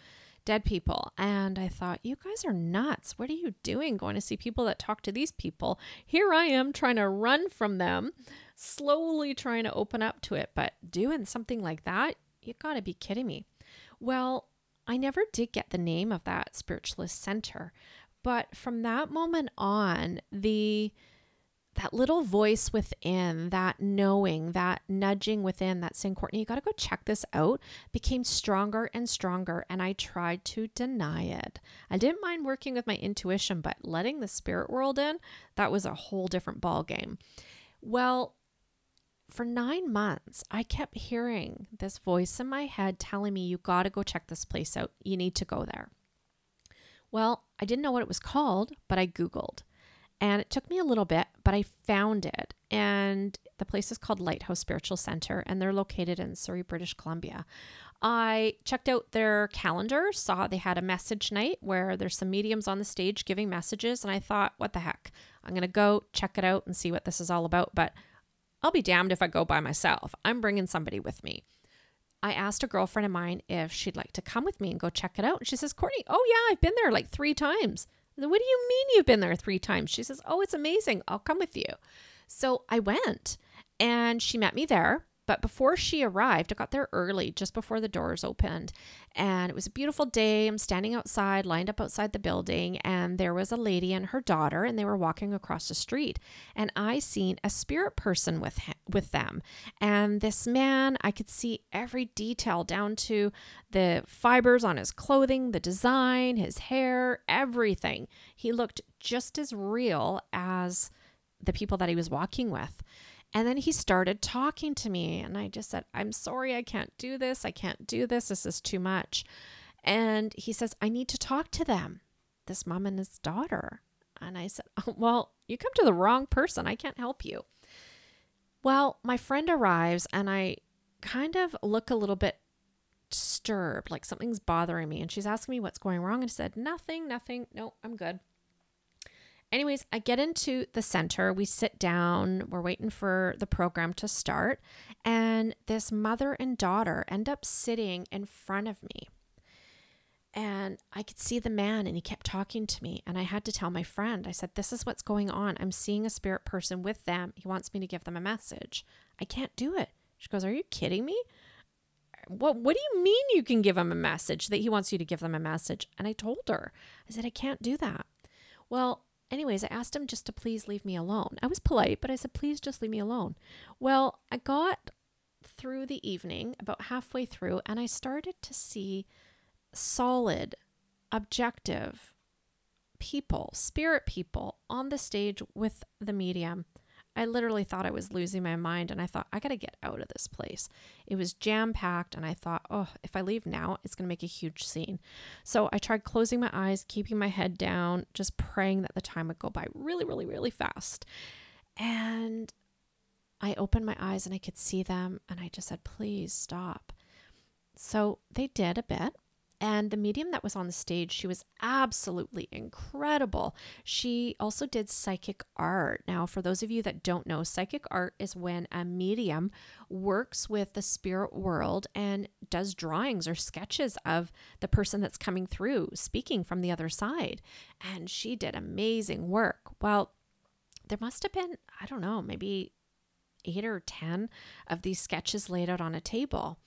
Dead 0.49 0.65
people. 0.65 1.13
And 1.15 1.59
I 1.59 1.67
thought, 1.67 1.99
you 2.01 2.15
guys 2.15 2.43
are 2.43 2.53
nuts. 2.53 3.19
What 3.19 3.29
are 3.29 3.33
you 3.33 3.53
doing 3.61 3.97
going 3.97 4.15
to 4.15 4.19
see 4.19 4.35
people 4.35 4.65
that 4.65 4.79
talk 4.79 5.03
to 5.03 5.11
these 5.11 5.31
people? 5.31 5.79
Here 6.03 6.33
I 6.33 6.45
am 6.45 6.73
trying 6.73 6.95
to 6.95 7.07
run 7.07 7.51
from 7.51 7.77
them, 7.77 8.13
slowly 8.55 9.35
trying 9.35 9.65
to 9.65 9.73
open 9.73 10.01
up 10.01 10.21
to 10.21 10.33
it, 10.33 10.49
but 10.55 10.73
doing 10.89 11.25
something 11.25 11.61
like 11.61 11.83
that, 11.83 12.15
you 12.41 12.55
got 12.57 12.73
to 12.73 12.81
be 12.81 12.95
kidding 12.95 13.27
me. 13.27 13.45
Well, 13.99 14.47
I 14.87 14.97
never 14.97 15.21
did 15.31 15.51
get 15.51 15.69
the 15.69 15.77
name 15.77 16.11
of 16.11 16.23
that 16.23 16.55
spiritualist 16.55 17.21
center, 17.21 17.71
but 18.23 18.55
from 18.55 18.81
that 18.81 19.11
moment 19.11 19.49
on, 19.55 20.19
the 20.31 20.91
that 21.79 21.93
little 21.93 22.24
voice 22.24 22.74
within, 22.74 23.51
that 23.51 23.79
knowing, 23.79 24.51
that 24.51 24.81
nudging 24.89 25.43
within, 25.43 25.79
that 25.79 25.95
saying, 25.95 26.13
Courtney, 26.13 26.39
you 26.39 26.45
got 26.45 26.55
to 26.55 26.62
go 26.62 26.71
check 26.75 27.05
this 27.05 27.24
out, 27.31 27.62
became 27.93 28.25
stronger 28.25 28.89
and 28.93 29.07
stronger. 29.09 29.65
And 29.69 29.81
I 29.81 29.93
tried 29.93 30.43
to 30.45 30.67
deny 30.67 31.24
it. 31.24 31.62
I 31.89 31.98
didn't 31.98 32.21
mind 32.21 32.45
working 32.45 32.74
with 32.74 32.86
my 32.86 32.95
intuition, 32.95 33.62
but 33.62 33.77
letting 33.81 34.19
the 34.19 34.27
spirit 34.27 34.69
world 34.69 35.00
in, 35.00 35.19
that 35.55 35.71
was 35.71 35.86
a 35.86 35.93
whole 35.93 36.27
different 36.27 36.59
ball 36.59 36.83
game. 36.83 37.17
Well, 37.81 38.36
for 39.29 39.45
nine 39.45 39.93
months, 39.93 40.43
I 40.51 40.63
kept 40.63 40.98
hearing 40.98 41.67
this 41.77 41.98
voice 41.98 42.41
in 42.41 42.48
my 42.48 42.65
head 42.65 43.00
telling 43.00 43.33
me, 43.33 43.45
You 43.45 43.57
got 43.57 43.83
to 43.83 43.89
go 43.89 44.03
check 44.03 44.27
this 44.27 44.43
place 44.43 44.75
out. 44.75 44.91
You 45.01 45.15
need 45.15 45.36
to 45.36 45.45
go 45.45 45.63
there. 45.63 45.91
Well, 47.09 47.45
I 47.57 47.63
didn't 47.63 47.83
know 47.83 47.91
what 47.93 48.01
it 48.01 48.07
was 48.07 48.19
called, 48.19 48.74
but 48.89 49.00
I 49.00 49.07
Googled. 49.07 49.59
And 50.21 50.41
it 50.41 50.50
took 50.50 50.69
me 50.69 50.77
a 50.77 50.83
little 50.83 51.05
bit, 51.05 51.27
but 51.49 51.55
I 51.55 51.63
found 51.63 52.27
it. 52.27 52.53
And 52.69 53.35
the 53.57 53.65
place 53.65 53.91
is 53.91 53.97
called 53.97 54.19
Lighthouse 54.19 54.59
Spiritual 54.59 54.97
Center, 54.97 55.43
and 55.47 55.59
they're 55.59 55.73
located 55.73 56.19
in 56.19 56.35
Surrey, 56.35 56.61
British 56.61 56.93
Columbia. 56.93 57.43
I 58.03 58.53
checked 58.65 58.87
out 58.87 59.13
their 59.13 59.47
calendar, 59.47 60.09
saw 60.11 60.45
they 60.45 60.57
had 60.57 60.77
a 60.77 60.83
message 60.83 61.31
night 61.31 61.57
where 61.61 61.97
there's 61.97 62.15
some 62.15 62.29
mediums 62.29 62.67
on 62.67 62.77
the 62.77 62.85
stage 62.85 63.25
giving 63.25 63.49
messages. 63.49 64.03
And 64.03 64.11
I 64.11 64.19
thought, 64.19 64.53
what 64.57 64.73
the 64.73 64.81
heck? 64.81 65.11
I'm 65.43 65.55
going 65.55 65.63
to 65.63 65.67
go 65.67 66.03
check 66.13 66.37
it 66.37 66.43
out 66.43 66.67
and 66.67 66.77
see 66.77 66.91
what 66.91 67.05
this 67.05 67.19
is 67.19 67.31
all 67.31 67.45
about. 67.45 67.73
But 67.73 67.93
I'll 68.61 68.69
be 68.69 68.83
damned 68.83 69.11
if 69.11 69.23
I 69.23 69.27
go 69.27 69.43
by 69.43 69.59
myself. 69.59 70.13
I'm 70.23 70.41
bringing 70.41 70.67
somebody 70.67 70.99
with 70.99 71.23
me. 71.23 71.41
I 72.21 72.31
asked 72.33 72.61
a 72.61 72.67
girlfriend 72.67 73.07
of 73.07 73.11
mine 73.11 73.41
if 73.49 73.71
she'd 73.71 73.97
like 73.97 74.11
to 74.11 74.21
come 74.21 74.45
with 74.45 74.61
me 74.61 74.69
and 74.69 74.79
go 74.79 74.91
check 74.91 75.17
it 75.17 75.25
out. 75.25 75.39
And 75.39 75.47
she 75.47 75.55
says, 75.55 75.73
Courtney, 75.73 76.03
oh, 76.07 76.23
yeah, 76.29 76.53
I've 76.53 76.61
been 76.61 76.75
there 76.79 76.91
like 76.91 77.09
three 77.09 77.33
times. 77.33 77.87
What 78.27 78.39
do 78.39 78.45
you 78.45 78.65
mean 78.69 78.85
you've 78.95 79.05
been 79.05 79.19
there 79.19 79.35
three 79.35 79.59
times? 79.59 79.89
She 79.89 80.03
says, 80.03 80.21
Oh, 80.25 80.41
it's 80.41 80.53
amazing. 80.53 81.01
I'll 81.07 81.19
come 81.19 81.39
with 81.39 81.55
you. 81.55 81.65
So 82.27 82.63
I 82.69 82.79
went 82.79 83.38
and 83.79 84.21
she 84.21 84.38
met 84.38 84.55
me 84.55 84.65
there. 84.65 85.05
But 85.29 85.41
before 85.41 85.77
she 85.77 86.01
arrived, 86.01 86.51
I 86.51 86.55
got 86.55 86.71
there 86.71 86.89
early, 86.91 87.29
just 87.29 87.53
before 87.53 87.79
the 87.79 87.88
doors 87.88 88.24
opened. 88.24 88.71
And 89.15 89.51
it 89.51 89.53
was 89.53 89.67
a 89.67 89.69
beautiful 89.69 90.07
day. 90.07 90.48
I'm 90.48 90.57
standing 90.57 90.95
outside, 90.95 91.45
lined 91.45 91.69
up 91.69 91.79
outside 91.79 92.13
the 92.13 92.17
building, 92.17 92.77
and 92.77 93.19
there 93.19 93.36
was 93.36 93.51
a 93.51 93.55
lady 93.55 93.93
and 93.93 94.07
her 94.07 94.21
daughter, 94.21 94.63
and 94.63 94.75
they 94.75 94.86
were 94.86 94.98
walking 94.98 95.31
across 95.31 95.67
the 95.67 95.75
street. 95.75 96.17
And 96.55 96.74
I 96.75 96.98
seen 96.98 97.38
a 97.43 97.51
spirit 97.51 97.95
person 97.95 98.41
with 98.41 98.57
him, 98.57 98.74
with 98.91 99.12
them. 99.12 99.43
And 99.79 100.19
this 100.19 100.48
man, 100.48 100.98
I 101.01 101.12
could 101.12 101.29
see 101.29 101.62
every 101.71 102.05
detail 102.05 102.63
down 102.63 102.95
to 102.95 103.31
the 103.69 104.05
fibers 104.07 104.63
on 104.63 104.77
his 104.77 104.89
clothing, 104.89 105.51
the 105.51 105.59
design, 105.59 106.38
his 106.38 106.57
hair, 106.57 107.19
everything. 107.29 108.07
He 108.36 108.51
looked 108.51 108.81
just 109.00 109.38
as 109.38 109.53
real 109.53 110.21
as 110.33 110.89
the 111.39 111.53
people 111.53 111.77
that 111.77 111.89
he 111.89 111.95
was 111.95 112.09
walking 112.09 112.50
with. 112.50 112.81
And 113.33 113.48
then 113.48 113.57
he 113.57 113.71
started 113.71 114.21
talking 114.21 114.74
to 114.75 114.89
me, 114.89 115.19
and 115.19 115.38
I 115.38 115.50
just 115.50 115.69
said, 115.69 115.86
I'm 115.93 116.12
sorry, 116.12 116.55
I 116.55 116.63
can't 116.63 116.91
do 116.98 117.17
this. 117.17 117.45
I 117.45 117.51
can't 117.51 117.86
do 117.86 118.07
this. 118.07 118.29
This 118.29 118.45
is 118.45 118.59
too 118.59 118.79
much. 118.79 119.24
And 119.83 120.33
he 120.36 120.51
says, 120.51 120.75
I 120.81 120.89
need 120.89 121.07
to 121.09 121.17
talk 121.17 121.51
to 121.51 121.63
them, 121.63 122.01
this 122.48 122.65
mom 122.65 122.86
and 122.86 122.98
his 122.98 123.19
daughter. 123.19 123.81
And 124.19 124.38
I 124.38 124.48
said, 124.48 124.65
oh, 124.86 124.95
Well, 124.98 125.31
you 125.48 125.57
come 125.57 125.71
to 125.75 125.86
the 125.86 125.93
wrong 125.93 126.25
person. 126.25 126.67
I 126.67 126.75
can't 126.75 126.98
help 126.98 127.24
you. 127.24 127.45
Well, 128.63 128.98
my 129.03 129.15
friend 129.15 129.50
arrives, 129.50 130.07
and 130.12 130.29
I 130.29 130.57
kind 131.01 131.36
of 131.36 131.55
look 131.62 131.89
a 131.89 131.95
little 131.95 132.15
bit 132.15 132.38
disturbed, 133.09 133.89
like 133.89 134.05
something's 134.05 134.39
bothering 134.39 134.89
me. 134.89 135.01
And 135.01 135.12
she's 135.12 135.27
asking 135.27 135.53
me 135.53 135.59
what's 135.59 135.79
going 135.79 136.01
wrong. 136.01 136.21
And 136.21 136.29
I 136.29 136.33
said, 136.33 136.57
Nothing, 136.57 137.07
nothing. 137.07 137.48
No, 137.53 137.74
I'm 137.83 137.95
good. 137.95 138.19
Anyways, 139.51 139.85
I 139.91 139.99
get 139.99 140.19
into 140.19 140.65
the 140.73 140.81
center. 140.81 141.33
We 141.33 141.45
sit 141.45 141.79
down. 141.79 142.43
We're 142.49 142.61
waiting 142.61 142.89
for 142.89 143.35
the 143.39 143.47
program 143.47 143.93
to 143.95 144.07
start. 144.07 144.61
And 145.03 145.55
this 145.65 145.91
mother 145.91 146.33
and 146.39 146.57
daughter 146.57 147.03
end 147.07 147.27
up 147.27 147.43
sitting 147.43 148.05
in 148.11 148.25
front 148.25 148.67
of 148.67 148.83
me. 148.83 149.09
And 150.35 150.77
I 150.93 151.01
could 151.01 151.17
see 151.17 151.39
the 151.39 151.49
man, 151.49 151.87
and 151.87 151.95
he 151.95 152.01
kept 152.01 152.27
talking 152.27 152.67
to 152.67 152.83
me. 152.83 153.01
And 153.07 153.17
I 153.17 153.23
had 153.23 153.43
to 153.45 153.51
tell 153.51 153.71
my 153.71 153.81
friend, 153.81 154.27
I 154.27 154.31
said, 154.31 154.51
This 154.53 154.71
is 154.71 154.85
what's 154.85 155.01
going 155.01 155.31
on. 155.31 155.57
I'm 155.59 155.71
seeing 155.71 156.05
a 156.05 156.09
spirit 156.11 156.45
person 156.45 156.83
with 156.83 157.03
them. 157.05 157.33
He 157.35 157.47
wants 157.47 157.73
me 157.73 157.79
to 157.79 157.87
give 157.87 158.03
them 158.03 158.15
a 158.15 158.21
message. 158.21 158.85
I 159.19 159.25
can't 159.25 159.55
do 159.55 159.75
it. 159.75 159.89
She 160.19 160.29
goes, 160.29 160.45
Are 160.45 160.53
you 160.53 160.63
kidding 160.69 161.03
me? 161.03 161.19
What, 162.27 162.57
what 162.57 162.75
do 162.75 162.81
you 162.93 163.03
mean 163.03 163.25
you 163.33 163.41
can 163.41 163.63
give 163.63 163.77
him 163.77 163.91
a 163.91 163.95
message 163.95 164.49
that 164.49 164.57
he 164.57 164.69
wants 164.69 164.91
you 164.91 164.99
to 164.99 165.05
give 165.05 165.19
them 165.19 165.33
a 165.33 165.39
message? 165.39 165.89
And 165.97 166.07
I 166.07 166.13
told 166.13 166.41
her, 166.47 166.71
I 167.09 167.11
said, 167.11 167.25
I 167.25 167.31
can't 167.31 167.61
do 167.63 167.75
that. 167.77 168.05
Well, 168.69 169.05
anyways, 169.31 169.63
I 169.63 169.67
asked 169.67 169.95
him 169.95 170.07
just 170.07 170.25
to 170.25 170.33
please 170.33 170.67
leave 170.67 170.86
me 170.86 170.95
alone. 170.95 171.38
I 171.41 171.48
was 171.48 171.59
polite, 171.59 172.00
but 172.01 172.12
I 172.12 172.15
said, 172.15 172.33
please 172.33 172.59
just 172.59 172.81
leave 172.81 172.91
me 172.91 173.00
alone. 173.00 173.36
Well, 173.79 174.19
I 174.31 174.38
got 174.38 174.91
through 175.43 175.86
the 175.86 176.09
evening, 176.09 176.55
about 176.59 176.83
halfway 176.83 177.25
through, 177.25 177.62
and 177.65 177.79
I 177.79 177.86
started 177.86 178.36
to 178.41 178.53
see 178.53 179.05
solid, 179.74 180.55
objective 181.12 182.13
people, 183.00 183.50
spirit 183.53 184.05
people 184.05 184.57
on 184.69 184.89
the 184.89 184.98
stage 184.98 185.41
with 185.53 185.83
the 186.00 186.13
medium 186.13 186.65
I 187.15 187.25
literally 187.25 187.63
thought 187.63 187.85
I 187.85 187.91
was 187.91 188.13
losing 188.13 188.43
my 188.43 188.55
mind 188.55 188.91
and 188.91 189.01
I 189.01 189.05
thought, 189.05 189.27
I 189.33 189.39
got 189.39 189.49
to 189.49 189.57
get 189.57 189.75
out 189.83 189.99
of 189.99 190.07
this 190.09 190.27
place. 190.27 190.69
It 191.05 191.15
was 191.15 191.33
jam 191.33 191.73
packed 191.73 192.15
and 192.15 192.25
I 192.25 192.33
thought, 192.33 192.65
oh, 192.69 192.87
if 193.03 193.15
I 193.15 193.21
leave 193.21 193.45
now, 193.45 193.77
it's 193.83 193.95
going 193.95 194.05
to 194.05 194.09
make 194.09 194.23
a 194.23 194.27
huge 194.27 194.63
scene. 194.63 194.99
So 195.43 195.69
I 195.73 195.79
tried 195.79 196.03
closing 196.03 196.39
my 196.39 196.49
eyes, 196.53 196.85
keeping 196.87 197.17
my 197.17 197.27
head 197.27 197.57
down, 197.57 198.05
just 198.13 198.37
praying 198.37 198.83
that 198.83 198.95
the 198.95 199.01
time 199.01 199.27
would 199.27 199.39
go 199.39 199.49
by 199.49 199.65
really, 199.73 200.05
really, 200.05 200.25
really 200.25 200.49
fast. 200.49 201.05
And 201.75 202.53
I 203.41 203.53
opened 203.55 203.85
my 203.85 203.95
eyes 203.99 204.25
and 204.25 204.33
I 204.33 204.39
could 204.39 204.57
see 204.57 204.83
them 204.83 205.19
and 205.27 205.39
I 205.39 205.49
just 205.51 205.67
said, 205.67 205.83
please 205.83 206.31
stop. 206.31 206.93
So 207.75 208.19
they 208.31 208.47
did 208.47 208.77
a 208.77 208.83
bit. 208.83 209.15
And 209.61 209.91
the 209.91 209.97
medium 209.97 210.31
that 210.31 210.43
was 210.43 210.55
on 210.55 210.67
the 210.67 210.71
stage, 210.71 211.11
she 211.11 211.27
was 211.27 211.43
absolutely 211.61 212.47
incredible. 212.51 213.55
She 213.83 214.35
also 214.39 214.65
did 214.65 214.89
psychic 214.89 215.43
art. 215.57 216.03
Now, 216.07 216.25
for 216.25 216.41
those 216.41 216.63
of 216.63 216.71
you 216.71 216.81
that 216.83 217.03
don't 217.03 217.27
know, 217.27 217.43
psychic 217.43 217.83
art 217.91 218.13
is 218.19 218.37
when 218.37 218.67
a 218.71 218.85
medium 218.85 219.51
works 219.89 220.49
with 220.49 220.73
the 220.73 220.81
spirit 220.81 221.35
world 221.35 221.87
and 221.93 222.29
does 222.49 222.73
drawings 222.73 223.27
or 223.27 223.35
sketches 223.35 223.97
of 224.05 224.31
the 224.61 224.69
person 224.69 225.01
that's 225.01 225.17
coming 225.17 225.45
through, 225.45 225.89
speaking 225.93 226.45
from 226.45 226.61
the 226.61 226.71
other 226.71 226.87
side. 226.87 227.41
And 227.81 228.09
she 228.09 228.37
did 228.37 228.55
amazing 228.55 229.27
work. 229.27 229.59
Well, 229.81 230.13
there 230.87 230.97
must 231.01 231.23
have 231.23 231.33
been, 231.33 231.55
I 231.81 231.85
don't 231.85 232.01
know, 232.01 232.21
maybe 232.21 232.71
eight 233.45 233.65
or 233.65 233.81
10 233.85 234.29
of 234.67 234.81
these 234.81 234.99
sketches 234.99 235.49
laid 235.49 235.69
out 235.69 235.81
on 235.81 235.95
a 235.95 236.01
table. 236.01 236.59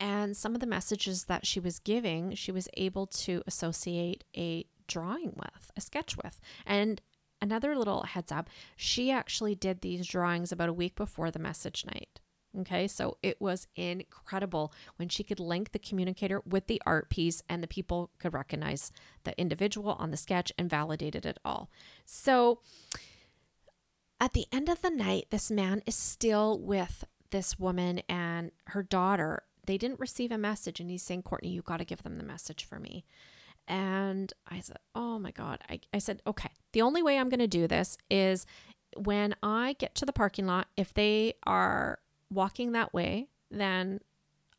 And 0.00 0.36
some 0.36 0.54
of 0.54 0.60
the 0.60 0.66
messages 0.66 1.24
that 1.24 1.46
she 1.46 1.58
was 1.58 1.78
giving, 1.78 2.34
she 2.34 2.52
was 2.52 2.68
able 2.76 3.06
to 3.06 3.42
associate 3.46 4.24
a 4.36 4.66
drawing 4.86 5.34
with, 5.36 5.70
a 5.76 5.80
sketch 5.80 6.16
with. 6.16 6.40
And 6.66 7.00
another 7.40 7.76
little 7.76 8.04
heads 8.04 8.30
up, 8.30 8.48
she 8.76 9.10
actually 9.10 9.54
did 9.54 9.80
these 9.80 10.06
drawings 10.06 10.52
about 10.52 10.68
a 10.68 10.72
week 10.72 10.94
before 10.94 11.30
the 11.30 11.38
message 11.38 11.84
night. 11.84 12.20
Okay, 12.58 12.88
so 12.88 13.18
it 13.22 13.40
was 13.40 13.66
incredible 13.76 14.72
when 14.96 15.08
she 15.08 15.22
could 15.22 15.38
link 15.38 15.72
the 15.72 15.78
communicator 15.78 16.42
with 16.46 16.66
the 16.66 16.80
art 16.86 17.10
piece 17.10 17.42
and 17.48 17.62
the 17.62 17.68
people 17.68 18.10
could 18.18 18.32
recognize 18.32 18.90
the 19.24 19.38
individual 19.38 19.92
on 19.98 20.10
the 20.10 20.16
sketch 20.16 20.50
and 20.58 20.70
validated 20.70 21.26
it 21.26 21.38
all. 21.44 21.70
So 22.06 22.60
at 24.18 24.32
the 24.32 24.46
end 24.50 24.68
of 24.68 24.80
the 24.80 24.90
night, 24.90 25.26
this 25.30 25.50
man 25.50 25.82
is 25.86 25.94
still 25.94 26.58
with 26.58 27.04
this 27.30 27.58
woman 27.58 28.00
and 28.08 28.50
her 28.68 28.82
daughter 28.82 29.42
they 29.68 29.78
didn't 29.78 30.00
receive 30.00 30.32
a 30.32 30.38
message 30.38 30.80
and 30.80 30.90
he's 30.90 31.02
saying 31.02 31.22
courtney 31.22 31.50
you 31.50 31.62
got 31.62 31.76
to 31.76 31.84
give 31.84 32.02
them 32.02 32.18
the 32.18 32.24
message 32.24 32.64
for 32.64 32.80
me 32.80 33.04
and 33.68 34.32
i 34.48 34.58
said 34.58 34.76
oh 34.94 35.18
my 35.18 35.30
god 35.30 35.60
I, 35.68 35.80
I 35.94 35.98
said 35.98 36.22
okay 36.26 36.50
the 36.72 36.82
only 36.82 37.02
way 37.02 37.18
i'm 37.18 37.28
going 37.28 37.38
to 37.38 37.46
do 37.46 37.66
this 37.68 37.96
is 38.10 38.46
when 38.96 39.34
i 39.42 39.76
get 39.78 39.94
to 39.96 40.06
the 40.06 40.12
parking 40.12 40.46
lot 40.46 40.66
if 40.76 40.92
they 40.92 41.34
are 41.46 42.00
walking 42.30 42.72
that 42.72 42.92
way, 42.92 43.28
then 43.50 44.00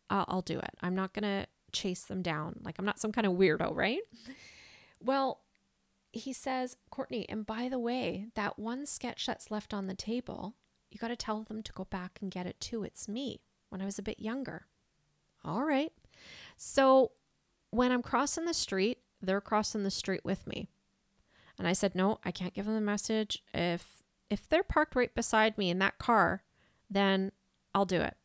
I'll, 0.09 0.25
I'll 0.27 0.41
do 0.41 0.59
it. 0.59 0.71
I'm 0.81 0.95
not 0.95 1.13
going 1.13 1.23
to 1.23 1.47
chase 1.71 2.03
them 2.03 2.21
down. 2.21 2.59
Like 2.63 2.75
I'm 2.79 2.85
not 2.85 2.99
some 2.99 3.11
kind 3.11 3.27
of 3.27 3.33
weirdo, 3.33 3.75
right? 3.75 3.99
Well, 5.01 5.41
he 6.11 6.33
says, 6.33 6.75
Courtney, 6.89 7.27
and 7.29 7.45
by 7.45 7.69
the 7.69 7.79
way, 7.79 8.27
that 8.35 8.57
one 8.57 8.85
sketch 8.85 9.25
that's 9.25 9.51
left 9.51 9.73
on 9.73 9.87
the 9.87 9.95
table, 9.95 10.55
you 10.89 10.97
got 10.97 11.09
to 11.09 11.15
tell 11.15 11.43
them 11.43 11.61
to 11.61 11.71
go 11.71 11.85
back 11.85 12.17
and 12.21 12.31
get 12.31 12.47
it 12.47 12.59
too. 12.59 12.83
It's 12.83 13.07
me 13.07 13.41
when 13.69 13.81
I 13.81 13.85
was 13.85 13.99
a 13.99 14.03
bit 14.03 14.19
younger. 14.19 14.65
All 15.43 15.63
right. 15.63 15.91
So 16.57 17.11
when 17.71 17.91
I'm 17.91 18.01
crossing 18.01 18.45
the 18.45 18.53
street, 18.53 18.99
they're 19.21 19.41
crossing 19.41 19.83
the 19.83 19.91
street 19.91 20.21
with 20.23 20.47
me. 20.47 20.67
And 21.57 21.67
I 21.67 21.73
said, 21.73 21.95
"No, 21.95 22.19
I 22.23 22.31
can't 22.31 22.53
give 22.53 22.65
them 22.65 22.75
the 22.75 22.81
message. 22.81 23.43
If 23.53 24.03
if 24.29 24.47
they're 24.47 24.63
parked 24.63 24.95
right 24.95 25.13
beside 25.13 25.57
me 25.57 25.69
in 25.69 25.79
that 25.79 25.97
car, 25.97 26.43
then 26.89 27.31
I'll 27.73 27.85
do 27.85 28.01
it." 28.01 28.15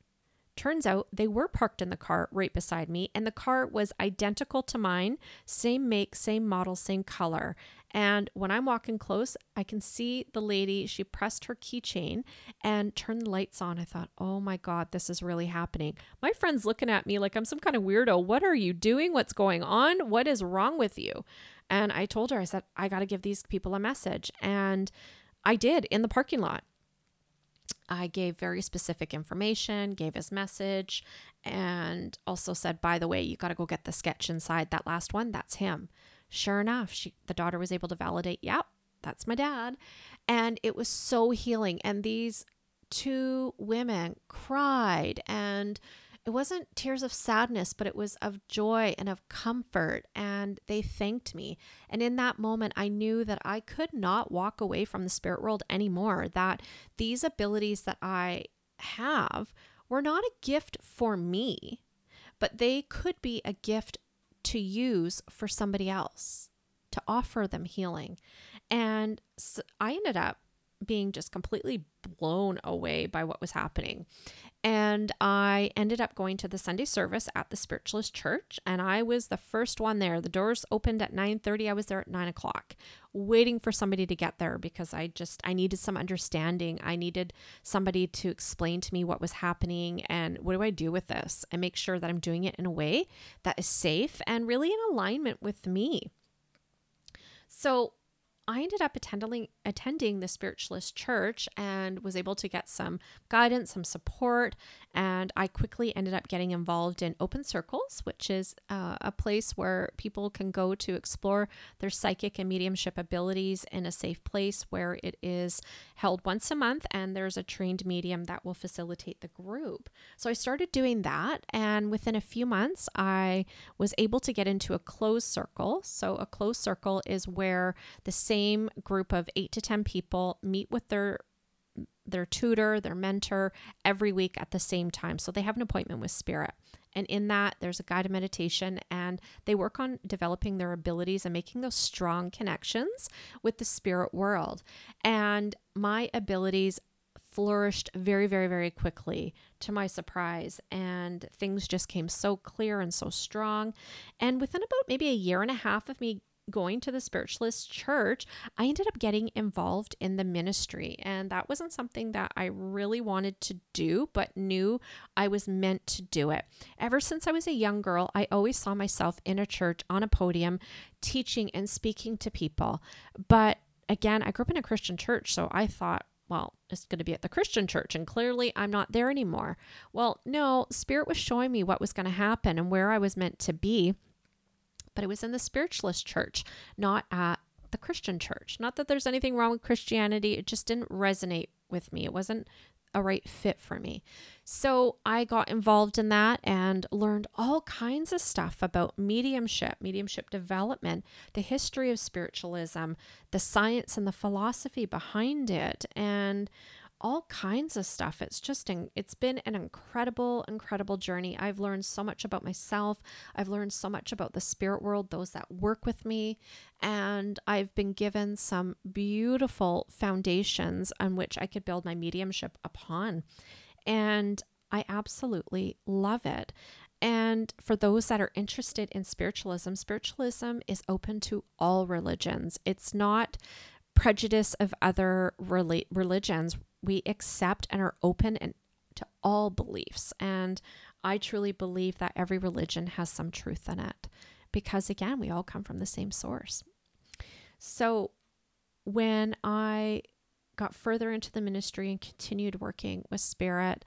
Turns 0.56 0.86
out 0.86 1.08
they 1.12 1.26
were 1.26 1.48
parked 1.48 1.82
in 1.82 1.90
the 1.90 1.96
car 1.96 2.28
right 2.30 2.52
beside 2.52 2.88
me, 2.88 3.10
and 3.12 3.26
the 3.26 3.32
car 3.32 3.66
was 3.66 3.92
identical 3.98 4.62
to 4.62 4.78
mine, 4.78 5.18
same 5.44 5.88
make, 5.88 6.14
same 6.14 6.46
model, 6.46 6.76
same 6.76 7.02
color. 7.02 7.56
And 7.94 8.28
when 8.34 8.50
I'm 8.50 8.64
walking 8.64 8.98
close, 8.98 9.36
I 9.56 9.62
can 9.62 9.80
see 9.80 10.26
the 10.32 10.42
lady, 10.42 10.84
she 10.84 11.04
pressed 11.04 11.44
her 11.44 11.54
keychain 11.54 12.24
and 12.60 12.94
turned 12.96 13.22
the 13.22 13.30
lights 13.30 13.62
on. 13.62 13.78
I 13.78 13.84
thought, 13.84 14.10
oh 14.18 14.40
my 14.40 14.56
God, 14.56 14.88
this 14.90 15.08
is 15.08 15.22
really 15.22 15.46
happening. 15.46 15.96
My 16.20 16.32
friend's 16.32 16.64
looking 16.64 16.90
at 16.90 17.06
me 17.06 17.20
like 17.20 17.36
I'm 17.36 17.44
some 17.44 17.60
kind 17.60 17.76
of 17.76 17.84
weirdo. 17.84 18.22
What 18.24 18.42
are 18.42 18.54
you 18.54 18.72
doing? 18.72 19.12
What's 19.12 19.32
going 19.32 19.62
on? 19.62 20.10
What 20.10 20.26
is 20.26 20.42
wrong 20.42 20.76
with 20.76 20.98
you? 20.98 21.24
And 21.70 21.92
I 21.92 22.04
told 22.04 22.32
her, 22.32 22.40
I 22.40 22.44
said, 22.44 22.64
I 22.76 22.88
got 22.88 22.98
to 22.98 23.06
give 23.06 23.22
these 23.22 23.44
people 23.44 23.76
a 23.76 23.78
message. 23.78 24.32
And 24.42 24.90
I 25.44 25.54
did 25.54 25.84
in 25.84 26.02
the 26.02 26.08
parking 26.08 26.40
lot. 26.40 26.64
I 27.88 28.08
gave 28.08 28.36
very 28.36 28.60
specific 28.60 29.14
information, 29.14 29.94
gave 29.94 30.14
his 30.14 30.32
message, 30.32 31.04
and 31.44 32.18
also 32.26 32.54
said, 32.54 32.80
by 32.80 32.98
the 32.98 33.08
way, 33.08 33.22
you 33.22 33.36
got 33.36 33.48
to 33.48 33.54
go 33.54 33.66
get 33.66 33.84
the 33.84 33.92
sketch 33.92 34.28
inside 34.28 34.70
that 34.70 34.86
last 34.86 35.14
one. 35.14 35.30
That's 35.30 35.56
him. 35.56 35.90
Sure 36.28 36.60
enough, 36.60 36.92
she, 36.92 37.14
the 37.26 37.34
daughter 37.34 37.58
was 37.58 37.72
able 37.72 37.88
to 37.88 37.94
validate, 37.94 38.40
yep, 38.42 38.66
that's 39.02 39.26
my 39.26 39.34
dad. 39.34 39.76
And 40.26 40.58
it 40.62 40.74
was 40.74 40.88
so 40.88 41.30
healing. 41.30 41.80
And 41.82 42.02
these 42.02 42.44
two 42.90 43.54
women 43.58 44.16
cried 44.28 45.20
and 45.26 45.78
it 46.26 46.30
wasn't 46.30 46.74
tears 46.74 47.02
of 47.02 47.12
sadness, 47.12 47.74
but 47.74 47.86
it 47.86 47.94
was 47.94 48.16
of 48.16 48.46
joy 48.48 48.94
and 48.96 49.10
of 49.10 49.28
comfort. 49.28 50.06
And 50.14 50.58
they 50.68 50.80
thanked 50.80 51.34
me. 51.34 51.58
And 51.90 52.02
in 52.02 52.16
that 52.16 52.38
moment, 52.38 52.72
I 52.76 52.88
knew 52.88 53.24
that 53.26 53.42
I 53.44 53.60
could 53.60 53.92
not 53.92 54.32
walk 54.32 54.60
away 54.60 54.86
from 54.86 55.02
the 55.02 55.10
spirit 55.10 55.42
world 55.42 55.62
anymore, 55.68 56.28
that 56.32 56.62
these 56.96 57.24
abilities 57.24 57.82
that 57.82 57.98
I 58.00 58.44
have 58.78 59.52
were 59.90 60.00
not 60.00 60.24
a 60.24 60.32
gift 60.40 60.78
for 60.80 61.14
me, 61.14 61.82
but 62.38 62.56
they 62.56 62.82
could 62.82 63.20
be 63.20 63.42
a 63.44 63.52
gift 63.52 63.98
to 64.44 64.58
use 64.58 65.22
for 65.28 65.48
somebody 65.48 65.90
else, 65.90 66.50
to 66.92 67.02
offer 67.08 67.46
them 67.46 67.64
healing. 67.64 68.18
And 68.70 69.20
so 69.36 69.62
I 69.80 69.92
ended 69.92 70.16
up 70.16 70.38
being 70.84 71.12
just 71.12 71.32
completely 71.32 71.84
blown 72.18 72.58
away 72.62 73.06
by 73.06 73.24
what 73.24 73.40
was 73.40 73.52
happening. 73.52 74.06
And 74.64 75.12
I 75.20 75.70
ended 75.76 76.00
up 76.00 76.14
going 76.14 76.38
to 76.38 76.48
the 76.48 76.56
Sunday 76.56 76.86
service 76.86 77.28
at 77.34 77.50
the 77.50 77.56
Spiritualist 77.56 78.14
Church, 78.14 78.58
and 78.64 78.80
I 78.80 79.02
was 79.02 79.28
the 79.28 79.36
first 79.36 79.78
one 79.78 79.98
there. 79.98 80.22
The 80.22 80.30
doors 80.30 80.64
opened 80.70 81.02
at 81.02 81.12
9:30. 81.12 81.68
I 81.68 81.74
was 81.74 81.86
there 81.86 82.00
at 82.00 82.08
nine 82.08 82.28
o'clock, 82.28 82.74
waiting 83.12 83.58
for 83.58 83.70
somebody 83.70 84.06
to 84.06 84.16
get 84.16 84.38
there 84.38 84.56
because 84.56 84.94
I 84.94 85.08
just 85.08 85.42
I 85.44 85.52
needed 85.52 85.78
some 85.78 85.98
understanding. 85.98 86.80
I 86.82 86.96
needed 86.96 87.34
somebody 87.62 88.06
to 88.06 88.30
explain 88.30 88.80
to 88.80 88.94
me 88.94 89.04
what 89.04 89.20
was 89.20 89.32
happening 89.32 90.02
and 90.06 90.38
what 90.38 90.54
do 90.54 90.62
I 90.62 90.70
do 90.70 90.90
with 90.90 91.08
this, 91.08 91.44
and 91.52 91.60
make 91.60 91.76
sure 91.76 91.98
that 91.98 92.08
I'm 92.08 92.18
doing 92.18 92.44
it 92.44 92.54
in 92.58 92.64
a 92.64 92.70
way 92.70 93.06
that 93.42 93.58
is 93.58 93.66
safe 93.66 94.22
and 94.26 94.46
really 94.46 94.68
in 94.68 94.78
alignment 94.90 95.42
with 95.42 95.66
me. 95.66 96.10
So 97.48 97.92
I 98.46 98.62
ended 98.62 98.82
up 98.82 98.94
attending 98.94 99.48
attending 99.64 100.20
the 100.20 100.28
spiritualist 100.28 100.94
church 100.94 101.48
and 101.56 102.00
was 102.00 102.14
able 102.14 102.34
to 102.34 102.48
get 102.48 102.68
some 102.68 103.00
guidance, 103.30 103.72
some 103.72 103.84
support, 103.84 104.54
and 104.94 105.32
I 105.34 105.46
quickly 105.46 105.96
ended 105.96 106.12
up 106.12 106.28
getting 106.28 106.50
involved 106.50 107.00
in 107.00 107.16
Open 107.18 107.42
Circles, 107.42 108.00
which 108.04 108.28
is 108.28 108.54
uh, 108.68 108.96
a 109.00 109.10
place 109.10 109.52
where 109.52 109.90
people 109.96 110.28
can 110.28 110.50
go 110.50 110.74
to 110.74 110.94
explore 110.94 111.48
their 111.78 111.88
psychic 111.88 112.38
and 112.38 112.48
mediumship 112.48 112.98
abilities 112.98 113.64
in 113.72 113.86
a 113.86 113.92
safe 113.92 114.22
place 114.24 114.66
where 114.68 114.98
it 115.02 115.16
is 115.22 115.62
held 115.96 116.20
once 116.26 116.50
a 116.50 116.54
month 116.54 116.84
and 116.90 117.16
there's 117.16 117.38
a 117.38 117.42
trained 117.42 117.86
medium 117.86 118.24
that 118.24 118.44
will 118.44 118.54
facilitate 118.54 119.22
the 119.22 119.28
group. 119.28 119.88
So 120.18 120.28
I 120.28 120.34
started 120.34 120.70
doing 120.70 121.02
that, 121.02 121.46
and 121.50 121.90
within 121.90 122.14
a 122.14 122.20
few 122.20 122.44
months, 122.44 122.90
I 122.94 123.46
was 123.78 123.94
able 123.96 124.20
to 124.20 124.32
get 124.34 124.46
into 124.46 124.74
a 124.74 124.78
closed 124.78 125.28
circle. 125.28 125.80
So 125.82 126.16
a 126.16 126.26
closed 126.26 126.60
circle 126.60 127.00
is 127.06 127.26
where 127.26 127.74
the 128.04 128.12
same 128.34 128.68
group 128.82 129.12
of 129.12 129.30
eight 129.36 129.52
to 129.52 129.60
10 129.60 129.84
people 129.84 130.38
meet 130.42 130.68
with 130.70 130.88
their 130.88 131.20
their 132.06 132.26
tutor, 132.26 132.80
their 132.80 132.94
mentor 132.94 133.52
every 133.84 134.12
week 134.12 134.36
at 134.38 134.50
the 134.50 134.58
same 134.58 134.90
time. 134.90 135.18
So 135.18 135.32
they 135.32 135.40
have 135.40 135.56
an 135.56 135.62
appointment 135.62 136.00
with 136.00 136.10
spirit. 136.10 136.52
And 136.92 137.06
in 137.06 137.28
that, 137.28 137.56
there's 137.60 137.80
a 137.80 137.84
guided 137.84 138.12
meditation, 138.12 138.78
and 138.90 139.20
they 139.46 139.54
work 139.54 139.80
on 139.80 139.98
developing 140.06 140.58
their 140.58 140.72
abilities 140.72 141.24
and 141.24 141.32
making 141.32 141.62
those 141.62 141.74
strong 141.74 142.30
connections 142.30 143.08
with 143.42 143.56
the 143.56 143.64
spirit 143.64 144.12
world. 144.12 144.62
And 145.02 145.56
my 145.74 146.10
abilities 146.12 146.78
flourished 147.18 147.90
very, 147.96 148.26
very, 148.26 148.48
very 148.48 148.70
quickly 148.70 149.34
to 149.60 149.72
my 149.72 149.86
surprise. 149.86 150.60
And 150.70 151.26
things 151.32 151.66
just 151.66 151.88
came 151.88 152.08
so 152.08 152.36
clear 152.36 152.80
and 152.80 152.92
so 152.92 153.08
strong. 153.08 153.72
And 154.20 154.40
within 154.40 154.62
about 154.62 154.88
maybe 154.88 155.08
a 155.08 155.14
year 155.14 155.40
and 155.40 155.50
a 155.50 155.54
half 155.54 155.88
of 155.88 156.00
me 156.00 156.20
going 156.50 156.80
to 156.80 156.92
the 156.92 157.00
spiritualist 157.00 157.70
church, 157.70 158.26
I 158.56 158.66
ended 158.66 158.86
up 158.86 158.98
getting 158.98 159.30
involved 159.34 159.96
in 160.00 160.16
the 160.16 160.24
ministry. 160.24 160.96
And 161.00 161.30
that 161.30 161.48
wasn't 161.48 161.72
something 161.72 162.12
that 162.12 162.32
I 162.36 162.46
really 162.46 163.00
wanted 163.00 163.40
to 163.42 163.60
do, 163.72 164.08
but 164.12 164.36
knew 164.36 164.80
I 165.16 165.28
was 165.28 165.48
meant 165.48 165.86
to 165.88 166.02
do 166.02 166.30
it. 166.30 166.44
Ever 166.78 167.00
since 167.00 167.26
I 167.26 167.32
was 167.32 167.46
a 167.46 167.52
young 167.52 167.82
girl, 167.82 168.10
I 168.14 168.28
always 168.30 168.56
saw 168.56 168.74
myself 168.74 169.20
in 169.24 169.38
a 169.38 169.46
church 169.46 169.82
on 169.88 170.02
a 170.02 170.08
podium 170.08 170.58
teaching 171.00 171.50
and 171.50 171.68
speaking 171.68 172.16
to 172.18 172.30
people. 172.30 172.82
But 173.28 173.58
again, 173.88 174.22
I 174.22 174.30
grew 174.30 174.44
up 174.44 174.50
in 174.50 174.56
a 174.56 174.62
Christian 174.62 174.96
church, 174.96 175.34
so 175.34 175.48
I 175.50 175.66
thought, 175.66 176.06
well, 176.28 176.54
it's 176.70 176.86
going 176.86 176.98
to 176.98 177.04
be 177.04 177.12
at 177.12 177.22
the 177.22 177.28
Christian 177.28 177.66
church, 177.66 177.94
and 177.94 178.06
clearly 178.06 178.52
I'm 178.56 178.70
not 178.70 178.92
there 178.92 179.10
anymore. 179.10 179.58
Well, 179.92 180.20
no, 180.24 180.66
Spirit 180.70 181.06
was 181.06 181.18
showing 181.18 181.52
me 181.52 181.62
what 181.62 181.80
was 181.80 181.92
going 181.92 182.06
to 182.06 182.12
happen 182.12 182.58
and 182.58 182.70
where 182.70 182.90
I 182.90 182.98
was 182.98 183.16
meant 183.16 183.38
to 183.40 183.52
be 183.52 183.94
but 184.94 185.04
it 185.04 185.08
was 185.08 185.22
in 185.22 185.32
the 185.32 185.38
spiritualist 185.38 186.06
church, 186.06 186.44
not 186.76 187.04
at 187.10 187.36
the 187.70 187.78
Christian 187.78 188.18
church. 188.18 188.58
Not 188.60 188.76
that 188.76 188.88
there's 188.88 189.06
anything 189.06 189.36
wrong 189.36 189.50
with 189.50 189.62
Christianity, 189.62 190.34
it 190.34 190.46
just 190.46 190.66
didn't 190.66 190.88
resonate 190.90 191.48
with 191.70 191.92
me. 191.92 192.04
It 192.04 192.12
wasn't 192.12 192.48
a 192.94 193.02
right 193.02 193.28
fit 193.28 193.60
for 193.60 193.80
me. 193.80 194.02
So 194.44 194.96
I 195.04 195.24
got 195.24 195.48
involved 195.48 195.98
in 195.98 196.08
that 196.10 196.38
and 196.44 196.86
learned 196.92 197.26
all 197.34 197.62
kinds 197.62 198.12
of 198.12 198.20
stuff 198.20 198.58
about 198.62 198.96
mediumship, 198.96 199.78
mediumship 199.80 200.30
development, 200.30 201.04
the 201.32 201.40
history 201.40 201.90
of 201.90 201.98
spiritualism, 201.98 202.92
the 203.32 203.38
science 203.40 203.98
and 203.98 204.06
the 204.06 204.12
philosophy 204.12 204.86
behind 204.86 205.50
it, 205.50 205.84
and 205.96 206.48
all 207.04 207.26
kinds 207.28 207.76
of 207.76 207.84
stuff. 207.84 208.22
It's 208.22 208.40
just 208.40 208.70
an, 208.70 208.88
it's 208.96 209.12
been 209.12 209.38
an 209.44 209.54
incredible 209.54 210.42
incredible 210.48 210.96
journey. 210.96 211.38
I've 211.38 211.60
learned 211.60 211.84
so 211.84 212.02
much 212.02 212.24
about 212.24 212.42
myself. 212.42 213.02
I've 213.36 213.48
learned 213.48 213.74
so 213.74 213.90
much 213.90 214.10
about 214.10 214.32
the 214.32 214.40
spirit 214.40 214.82
world, 214.82 215.10
those 215.10 215.30
that 215.32 215.52
work 215.52 215.84
with 215.84 216.06
me, 216.06 216.38
and 216.80 217.38
I've 217.46 217.74
been 217.74 217.92
given 217.92 218.36
some 218.36 218.76
beautiful 218.90 219.86
foundations 219.90 220.94
on 220.98 221.14
which 221.14 221.36
I 221.38 221.46
could 221.46 221.66
build 221.66 221.84
my 221.84 221.94
mediumship 221.94 222.56
upon. 222.64 223.22
And 223.86 224.42
I 224.72 224.86
absolutely 224.88 225.76
love 225.86 226.24
it. 226.24 226.54
And 227.02 227.52
for 227.60 227.76
those 227.76 228.08
that 228.08 228.22
are 228.22 228.30
interested 228.34 228.88
in 228.92 229.04
spiritualism, 229.04 229.74
spiritualism 229.74 230.60
is 230.66 230.82
open 230.88 231.20
to 231.20 231.44
all 231.58 231.86
religions. 231.86 232.58
It's 232.64 232.94
not 232.94 233.36
prejudice 233.94 234.54
of 234.54 234.74
other 234.82 235.34
rela- 235.40 235.86
religions 235.92 236.56
we 236.82 237.02
accept 237.06 237.66
and 237.70 237.80
are 237.80 237.94
open 238.02 238.36
and 238.36 238.54
to 238.94 239.06
all 239.22 239.50
beliefs. 239.50 240.12
And 240.20 240.60
I 241.02 241.18
truly 241.18 241.52
believe 241.52 241.98
that 241.98 242.12
every 242.14 242.38
religion 242.38 242.86
has 242.88 243.10
some 243.10 243.30
truth 243.30 243.68
in 243.68 243.80
it 243.80 244.08
because, 244.52 244.88
again, 244.88 245.18
we 245.18 245.30
all 245.30 245.42
come 245.42 245.62
from 245.62 245.78
the 245.78 245.86
same 245.86 246.10
source. 246.10 246.62
So 247.58 248.10
when 248.84 249.34
I 249.42 250.02
got 250.56 250.74
further 250.74 251.10
into 251.10 251.32
the 251.32 251.40
ministry 251.40 251.90
and 251.90 252.00
continued 252.00 252.60
working 252.60 253.04
with 253.10 253.20
spirit, 253.20 253.84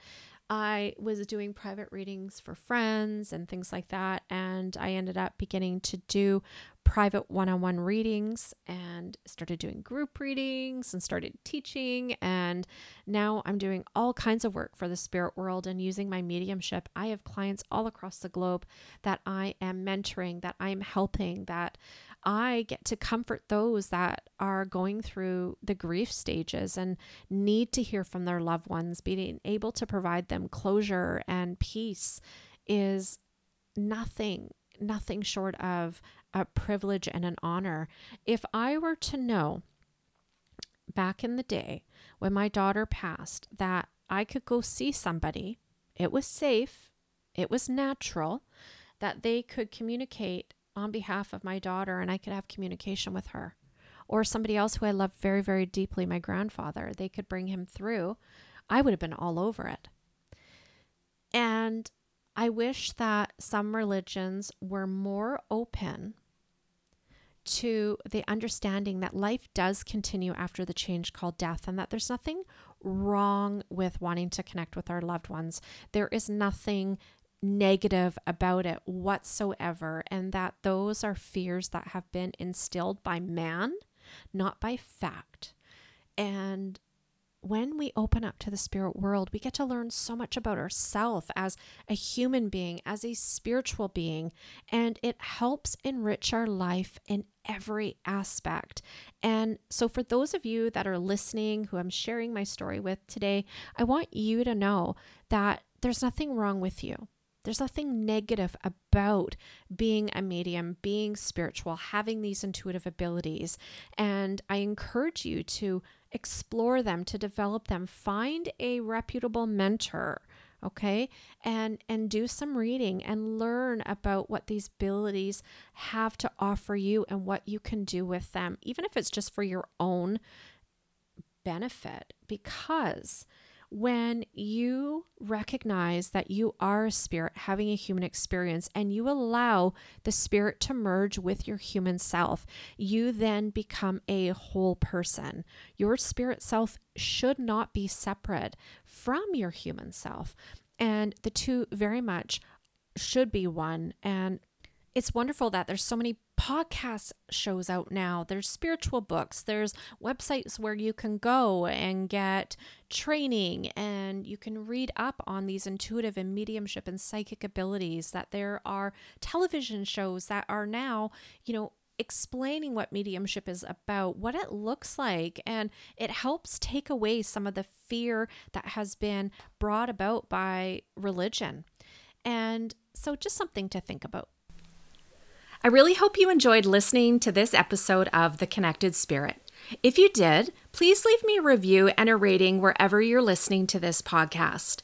I 0.50 0.94
was 0.98 1.26
doing 1.28 1.54
private 1.54 1.90
readings 1.92 2.40
for 2.40 2.56
friends 2.56 3.34
and 3.34 3.48
things 3.48 3.72
like 3.72 3.90
that. 3.90 4.24
And 4.30 4.76
I 4.80 4.92
ended 4.92 5.18
up 5.18 5.38
beginning 5.38 5.82
to 5.82 5.98
do 6.08 6.42
private 6.88 7.30
one 7.30 7.50
on 7.50 7.60
one 7.60 7.80
readings 7.82 8.54
and 8.66 9.18
started 9.26 9.60
doing 9.60 9.82
group 9.82 10.20
readings 10.22 10.94
and 10.94 11.04
started 11.04 11.34
teaching. 11.44 12.16
And 12.22 12.66
now 13.06 13.44
I'm 13.46 13.58
doing 13.58 13.84
all 13.94 14.14
kinds 14.14 14.46
of 14.46 14.56
work 14.56 14.76
for 14.76 14.88
the 14.88 14.96
spirit 14.96 15.36
world 15.36 15.68
and 15.68 15.82
using 15.82 16.10
my 16.10 16.22
mediumship. 16.22 16.88
I 16.96 17.08
have 17.08 17.26
clients 17.26 17.62
all 17.70 17.88
across 17.88 18.20
the 18.20 18.30
globe 18.30 18.66
that 19.04 19.20
I 19.26 19.56
am 19.60 19.86
mentoring, 19.86 20.42
that 20.44 20.56
I'm 20.62 20.80
helping, 20.80 21.46
that 21.46 21.78
I 22.24 22.66
get 22.68 22.86
to 22.86 22.96
comfort 22.96 23.44
those 23.50 23.90
that 23.90 24.30
are 24.40 24.64
going 24.64 25.02
through 25.02 25.58
the 25.62 25.76
grief 25.76 26.12
stages 26.12 26.78
and 26.78 26.96
need 27.30 27.74
to 27.74 27.84
hear 27.84 28.06
from 28.06 28.24
their 28.24 28.40
loved 28.40 28.68
ones. 28.68 29.02
Being 29.02 29.42
able 29.44 29.74
to 29.74 29.86
provide 29.86 30.30
them 30.30 30.48
closure 30.48 31.22
and 31.28 31.60
peace 31.60 32.22
is 32.66 33.20
nothing 33.76 34.52
nothing 34.82 35.22
short 35.22 35.56
of 35.56 36.02
a 36.34 36.46
privilege 36.46 37.08
and 37.12 37.26
an 37.26 37.36
honor. 37.42 37.88
If 38.26 38.46
I 38.54 38.78
were 38.78 38.96
to 38.96 39.18
know 39.18 39.64
back 40.94 41.24
in 41.24 41.36
the 41.36 41.44
day 41.44 41.84
when 42.20 42.34
my 42.34 42.48
daughter 42.48 42.86
passed 42.86 43.48
that 43.56 43.90
I 44.10 44.24
could 44.24 44.46
go 44.46 44.62
see 44.62 44.92
somebody, 44.92 45.60
it 45.96 46.12
was 46.12 46.26
safe, 46.26 46.92
it 47.36 47.50
was 47.50 47.70
natural, 47.70 48.44
that 49.00 49.24
they 49.24 49.42
could 49.42 49.72
communicate 49.72 50.54
on 50.76 50.92
behalf 50.92 51.34
of 51.34 51.44
my 51.44 51.60
daughter 51.60 52.00
and 52.00 52.12
I 52.12 52.18
could 52.18 52.34
have 52.34 52.48
communication 52.48 53.14
with 53.14 53.28
her. 53.28 53.56
Or 54.08 54.24
somebody 54.24 54.56
else 54.56 54.76
who 54.76 54.86
I 54.86 54.92
love 54.92 55.12
very, 55.20 55.42
very 55.42 55.66
deeply, 55.66 56.06
my 56.06 56.20
grandfather, 56.20 56.92
they 56.96 57.10
could 57.10 57.28
bring 57.28 57.48
him 57.48 57.66
through. 57.66 58.18
I 58.70 58.82
would 58.82 58.92
have 58.92 59.00
been 59.00 59.14
all 59.14 59.38
over 59.38 59.68
it. 59.68 59.90
And 61.34 61.92
I 62.40 62.50
wish 62.50 62.92
that 62.94 63.34
some 63.40 63.76
religions 63.76 64.52
were 64.62 64.86
more 64.86 65.42
open 65.50 66.14
to 67.46 67.98
the 68.08 68.24
understanding 68.28 69.00
that 69.00 69.16
life 69.16 69.48
does 69.56 69.84
continue 69.84 70.34
after 70.34 70.64
the 70.64 70.74
change 70.74 71.14
called 71.14 71.38
death 71.38 71.68
and 71.68 71.80
that 71.80 71.90
there's 71.90 72.10
nothing 72.10 72.44
wrong 72.84 73.64
with 73.70 74.00
wanting 74.00 74.30
to 74.30 74.44
connect 74.44 74.76
with 74.76 74.90
our 74.92 75.02
loved 75.02 75.30
ones. 75.30 75.62
There 75.94 76.10
is 76.10 76.30
nothing 76.30 77.00
negative 77.42 78.20
about 78.28 78.66
it 78.66 78.80
whatsoever, 78.86 80.04
and 80.12 80.32
that 80.32 80.56
those 80.64 81.04
are 81.04 81.16
fears 81.16 81.70
that 81.70 81.90
have 81.90 82.12
been 82.12 82.34
instilled 82.38 83.02
by 83.04 83.20
man, 83.20 83.74
not 84.34 84.60
by 84.60 84.78
fact. 84.78 85.54
And 86.18 86.80
when 87.48 87.78
we 87.78 87.92
open 87.96 88.24
up 88.24 88.40
to 88.40 88.52
the 88.52 88.58
spirit 88.58 88.96
world, 88.96 89.30
we 89.32 89.40
get 89.40 89.54
to 89.54 89.66
learn 89.66 89.90
so 89.90 90.16
much 90.16 90.36
about 90.38 90.58
ourselves 90.58 91.28
as 91.36 91.58
a 91.88 91.94
human 91.94 92.50
being, 92.50 92.82
as 92.86 93.06
a 93.06 93.14
spiritual 93.14 93.88
being, 93.88 94.32
and 94.72 95.00
it 95.02 95.16
helps 95.20 95.76
enrich 95.84 96.34
our 96.34 96.48
life 96.48 97.00
in 97.08 97.24
every 97.48 97.98
aspect. 98.06 98.82
And 99.24 99.58
so, 99.70 99.88
for 99.88 100.04
those 100.04 100.34
of 100.34 100.46
you 100.46 100.70
that 100.72 100.88
are 100.88 101.00
listening, 101.00 101.66
who 101.66 101.78
I'm 101.78 101.90
sharing 101.90 102.34
my 102.34 102.44
story 102.44 102.80
with 102.80 103.06
today, 103.08 103.46
I 103.78 103.84
want 103.84 104.14
you 104.14 104.44
to 104.44 104.56
know 104.56 104.96
that 105.30 105.64
there's 105.82 106.02
nothing 106.02 106.34
wrong 106.34 106.60
with 106.60 106.84
you. 106.84 107.08
There's 107.44 107.62
nothing 107.62 108.06
negative 108.06 108.58
about 108.62 109.38
being 109.74 110.10
a 110.14 110.22
medium, 110.22 110.76
being 110.82 111.16
spiritual, 111.16 111.78
having 111.78 112.22
these 112.22 112.44
intuitive 112.44 112.86
abilities. 112.86 113.58
And 113.98 114.42
I 114.50 114.58
encourage 114.58 115.24
you 115.24 115.44
to 115.44 115.82
explore 116.12 116.82
them, 116.82 117.04
to 117.06 117.18
develop 117.18 117.68
them. 117.68 117.86
Find 117.86 118.50
a 118.60 118.80
reputable 118.80 119.48
mentor 119.48 120.22
okay 120.64 121.08
and 121.46 121.78
and 121.88 122.10
do 122.10 122.26
some 122.28 122.58
reading 122.58 123.04
and 123.04 123.38
learn 123.38 123.84
about 123.86 124.30
what 124.30 124.48
these 124.48 124.70
abilities 124.80 125.44
have 125.74 126.18
to 126.18 126.32
offer 126.40 126.76
you 126.76 127.06
and 127.10 127.26
what 127.26 127.44
you 127.46 127.60
can 127.60 127.84
do 127.84 128.04
with 128.04 128.32
them 128.32 128.58
even 128.64 128.84
if 128.84 128.98
it's 128.98 129.12
just 129.12 129.34
for 129.34 129.44
your 129.44 129.68
own 129.80 130.20
benefit 131.46 132.14
because 132.28 133.26
when 133.70 134.24
you 134.32 135.06
recognize 135.20 136.10
that 136.10 136.32
you 136.32 136.56
are 136.60 136.86
a 136.86 136.92
spirit 136.92 137.34
having 137.36 137.70
a 137.70 137.76
human 137.76 138.04
experience 138.04 138.70
and 138.74 138.94
you 138.94 139.10
allow 139.10 139.74
the 140.04 140.12
spirit 140.12 140.60
to 140.62 140.74
merge 140.74 141.18
with 141.18 141.48
your 141.48 141.58
human 141.58 142.00
self, 142.00 142.46
you 142.78 143.12
then 143.12 143.50
become 143.50 144.02
a 144.08 144.30
whole 144.30 144.76
person. 144.76 145.44
Your 145.76 145.98
spirit 145.98 146.42
self 146.42 146.78
should 146.96 147.40
not 147.40 147.74
be 147.74 147.88
separate 147.88 148.56
from 148.86 149.24
your 149.34 149.52
human 149.52 149.92
self. 149.92 150.36
And 150.80 151.16
the 151.24 151.30
two 151.30 151.66
very 151.72 152.02
much 152.02 152.40
should 152.96 153.32
be 153.32 153.48
one. 153.48 153.94
And 154.02 154.40
it's 154.96 155.14
wonderful 155.14 155.50
that 155.50 155.68
there's 155.68 155.84
so 155.84 155.96
many 155.96 156.18
podcast 156.40 157.12
shows 157.30 157.70
out 157.70 157.92
now. 157.92 158.24
There's 158.28 158.50
spiritual 158.50 159.02
books. 159.02 159.42
There's 159.42 159.74
websites 160.02 160.60
where 160.60 160.74
you 160.74 160.94
can 160.94 161.18
go 161.18 161.66
and 161.66 162.08
get 162.08 162.56
training 162.90 163.68
and 163.72 164.26
you 164.26 164.38
can 164.38 164.66
read 164.66 164.92
up 164.96 165.22
on 165.28 165.46
these 165.46 165.68
intuitive 165.68 166.18
and 166.18 166.34
mediumship 166.34 166.88
and 166.88 167.02
psychic 167.02 167.44
abilities. 167.44 168.12
That 168.12 168.32
there 168.32 168.62
are 168.66 168.94
television 169.20 169.84
shows 169.84 170.28
that 170.28 170.46
are 170.48 170.66
now, 170.66 171.12
you 171.46 171.54
know, 171.54 171.74
explaining 172.00 172.76
what 172.76 172.92
mediumship 172.92 173.50
is 173.50 173.66
about, 173.68 174.18
what 174.18 174.36
it 174.36 174.52
looks 174.52 175.00
like, 175.00 175.42
and 175.46 175.70
it 175.98 176.12
helps 176.12 176.60
take 176.60 176.90
away 176.90 177.22
some 177.22 177.48
of 177.48 177.56
the 177.56 177.64
fear 177.64 178.30
that 178.54 178.68
has 178.68 178.96
been 178.96 179.32
brought 179.60 179.90
about 179.90 180.30
by 180.30 180.82
religion. 180.96 181.66
And 182.24 182.76
so, 182.94 183.16
just 183.16 183.36
something 183.36 183.70
to 183.70 183.80
think 183.80 184.04
about. 184.04 184.30
I 185.64 185.70
really 185.70 185.96
hope 185.96 186.18
you 186.20 186.30
enjoyed 186.30 186.68
listening 186.68 187.20
to 187.20 187.32
this 187.32 187.54
episode 187.54 188.10
of 188.14 188.38
The 188.38 188.46
Connected 188.46 188.94
Spirit. 188.96 189.42
If 189.82 189.98
you 189.98 190.08
did, 190.10 190.54
please 190.72 191.04
leave 191.04 191.24
me 191.26 191.38
a 191.38 191.42
review 191.42 191.88
and 191.98 192.10
a 192.10 192.16
rating 192.16 192.62
wherever 192.62 193.02
you're 193.02 193.24
listening 193.24 193.66
to 193.68 193.80
this 193.80 194.02
podcast. 194.02 194.84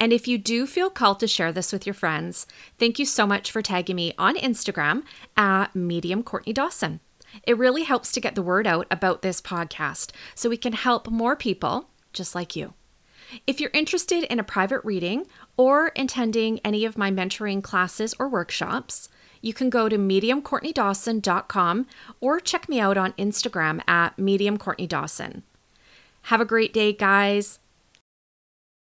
And 0.00 0.14
if 0.14 0.26
you 0.26 0.38
do 0.38 0.66
feel 0.66 0.88
called 0.88 1.20
to 1.20 1.26
share 1.26 1.52
this 1.52 1.70
with 1.70 1.86
your 1.86 1.94
friends, 1.94 2.46
thank 2.78 2.98
you 2.98 3.04
so 3.04 3.26
much 3.26 3.50
for 3.50 3.60
tagging 3.60 3.96
me 3.96 4.14
on 4.16 4.36
Instagram 4.36 5.02
at 5.36 5.76
Medium 5.76 6.22
Courtney 6.22 6.54
Dawson. 6.54 7.00
It 7.46 7.58
really 7.58 7.82
helps 7.82 8.10
to 8.12 8.20
get 8.20 8.34
the 8.34 8.42
word 8.42 8.66
out 8.66 8.86
about 8.90 9.20
this 9.20 9.42
podcast 9.42 10.12
so 10.34 10.48
we 10.48 10.56
can 10.56 10.72
help 10.72 11.10
more 11.10 11.36
people 11.36 11.90
just 12.14 12.34
like 12.34 12.56
you. 12.56 12.72
If 13.46 13.60
you're 13.60 13.70
interested 13.74 14.24
in 14.24 14.38
a 14.38 14.44
private 14.44 14.82
reading 14.82 15.26
or 15.58 15.92
attending 15.94 16.58
any 16.60 16.86
of 16.86 16.96
my 16.96 17.10
mentoring 17.10 17.62
classes 17.62 18.14
or 18.18 18.28
workshops, 18.28 19.10
you 19.46 19.54
can 19.54 19.70
go 19.70 19.88
to 19.88 19.96
mediumcourtneydawson.com 19.96 21.86
or 22.20 22.40
check 22.40 22.68
me 22.68 22.80
out 22.80 22.96
on 22.96 23.12
Instagram 23.12 23.80
at 23.88 24.16
mediumcourtneydawson. 24.16 25.42
Have 26.22 26.40
a 26.40 26.44
great 26.44 26.74
day, 26.74 26.92
guys. 26.92 27.60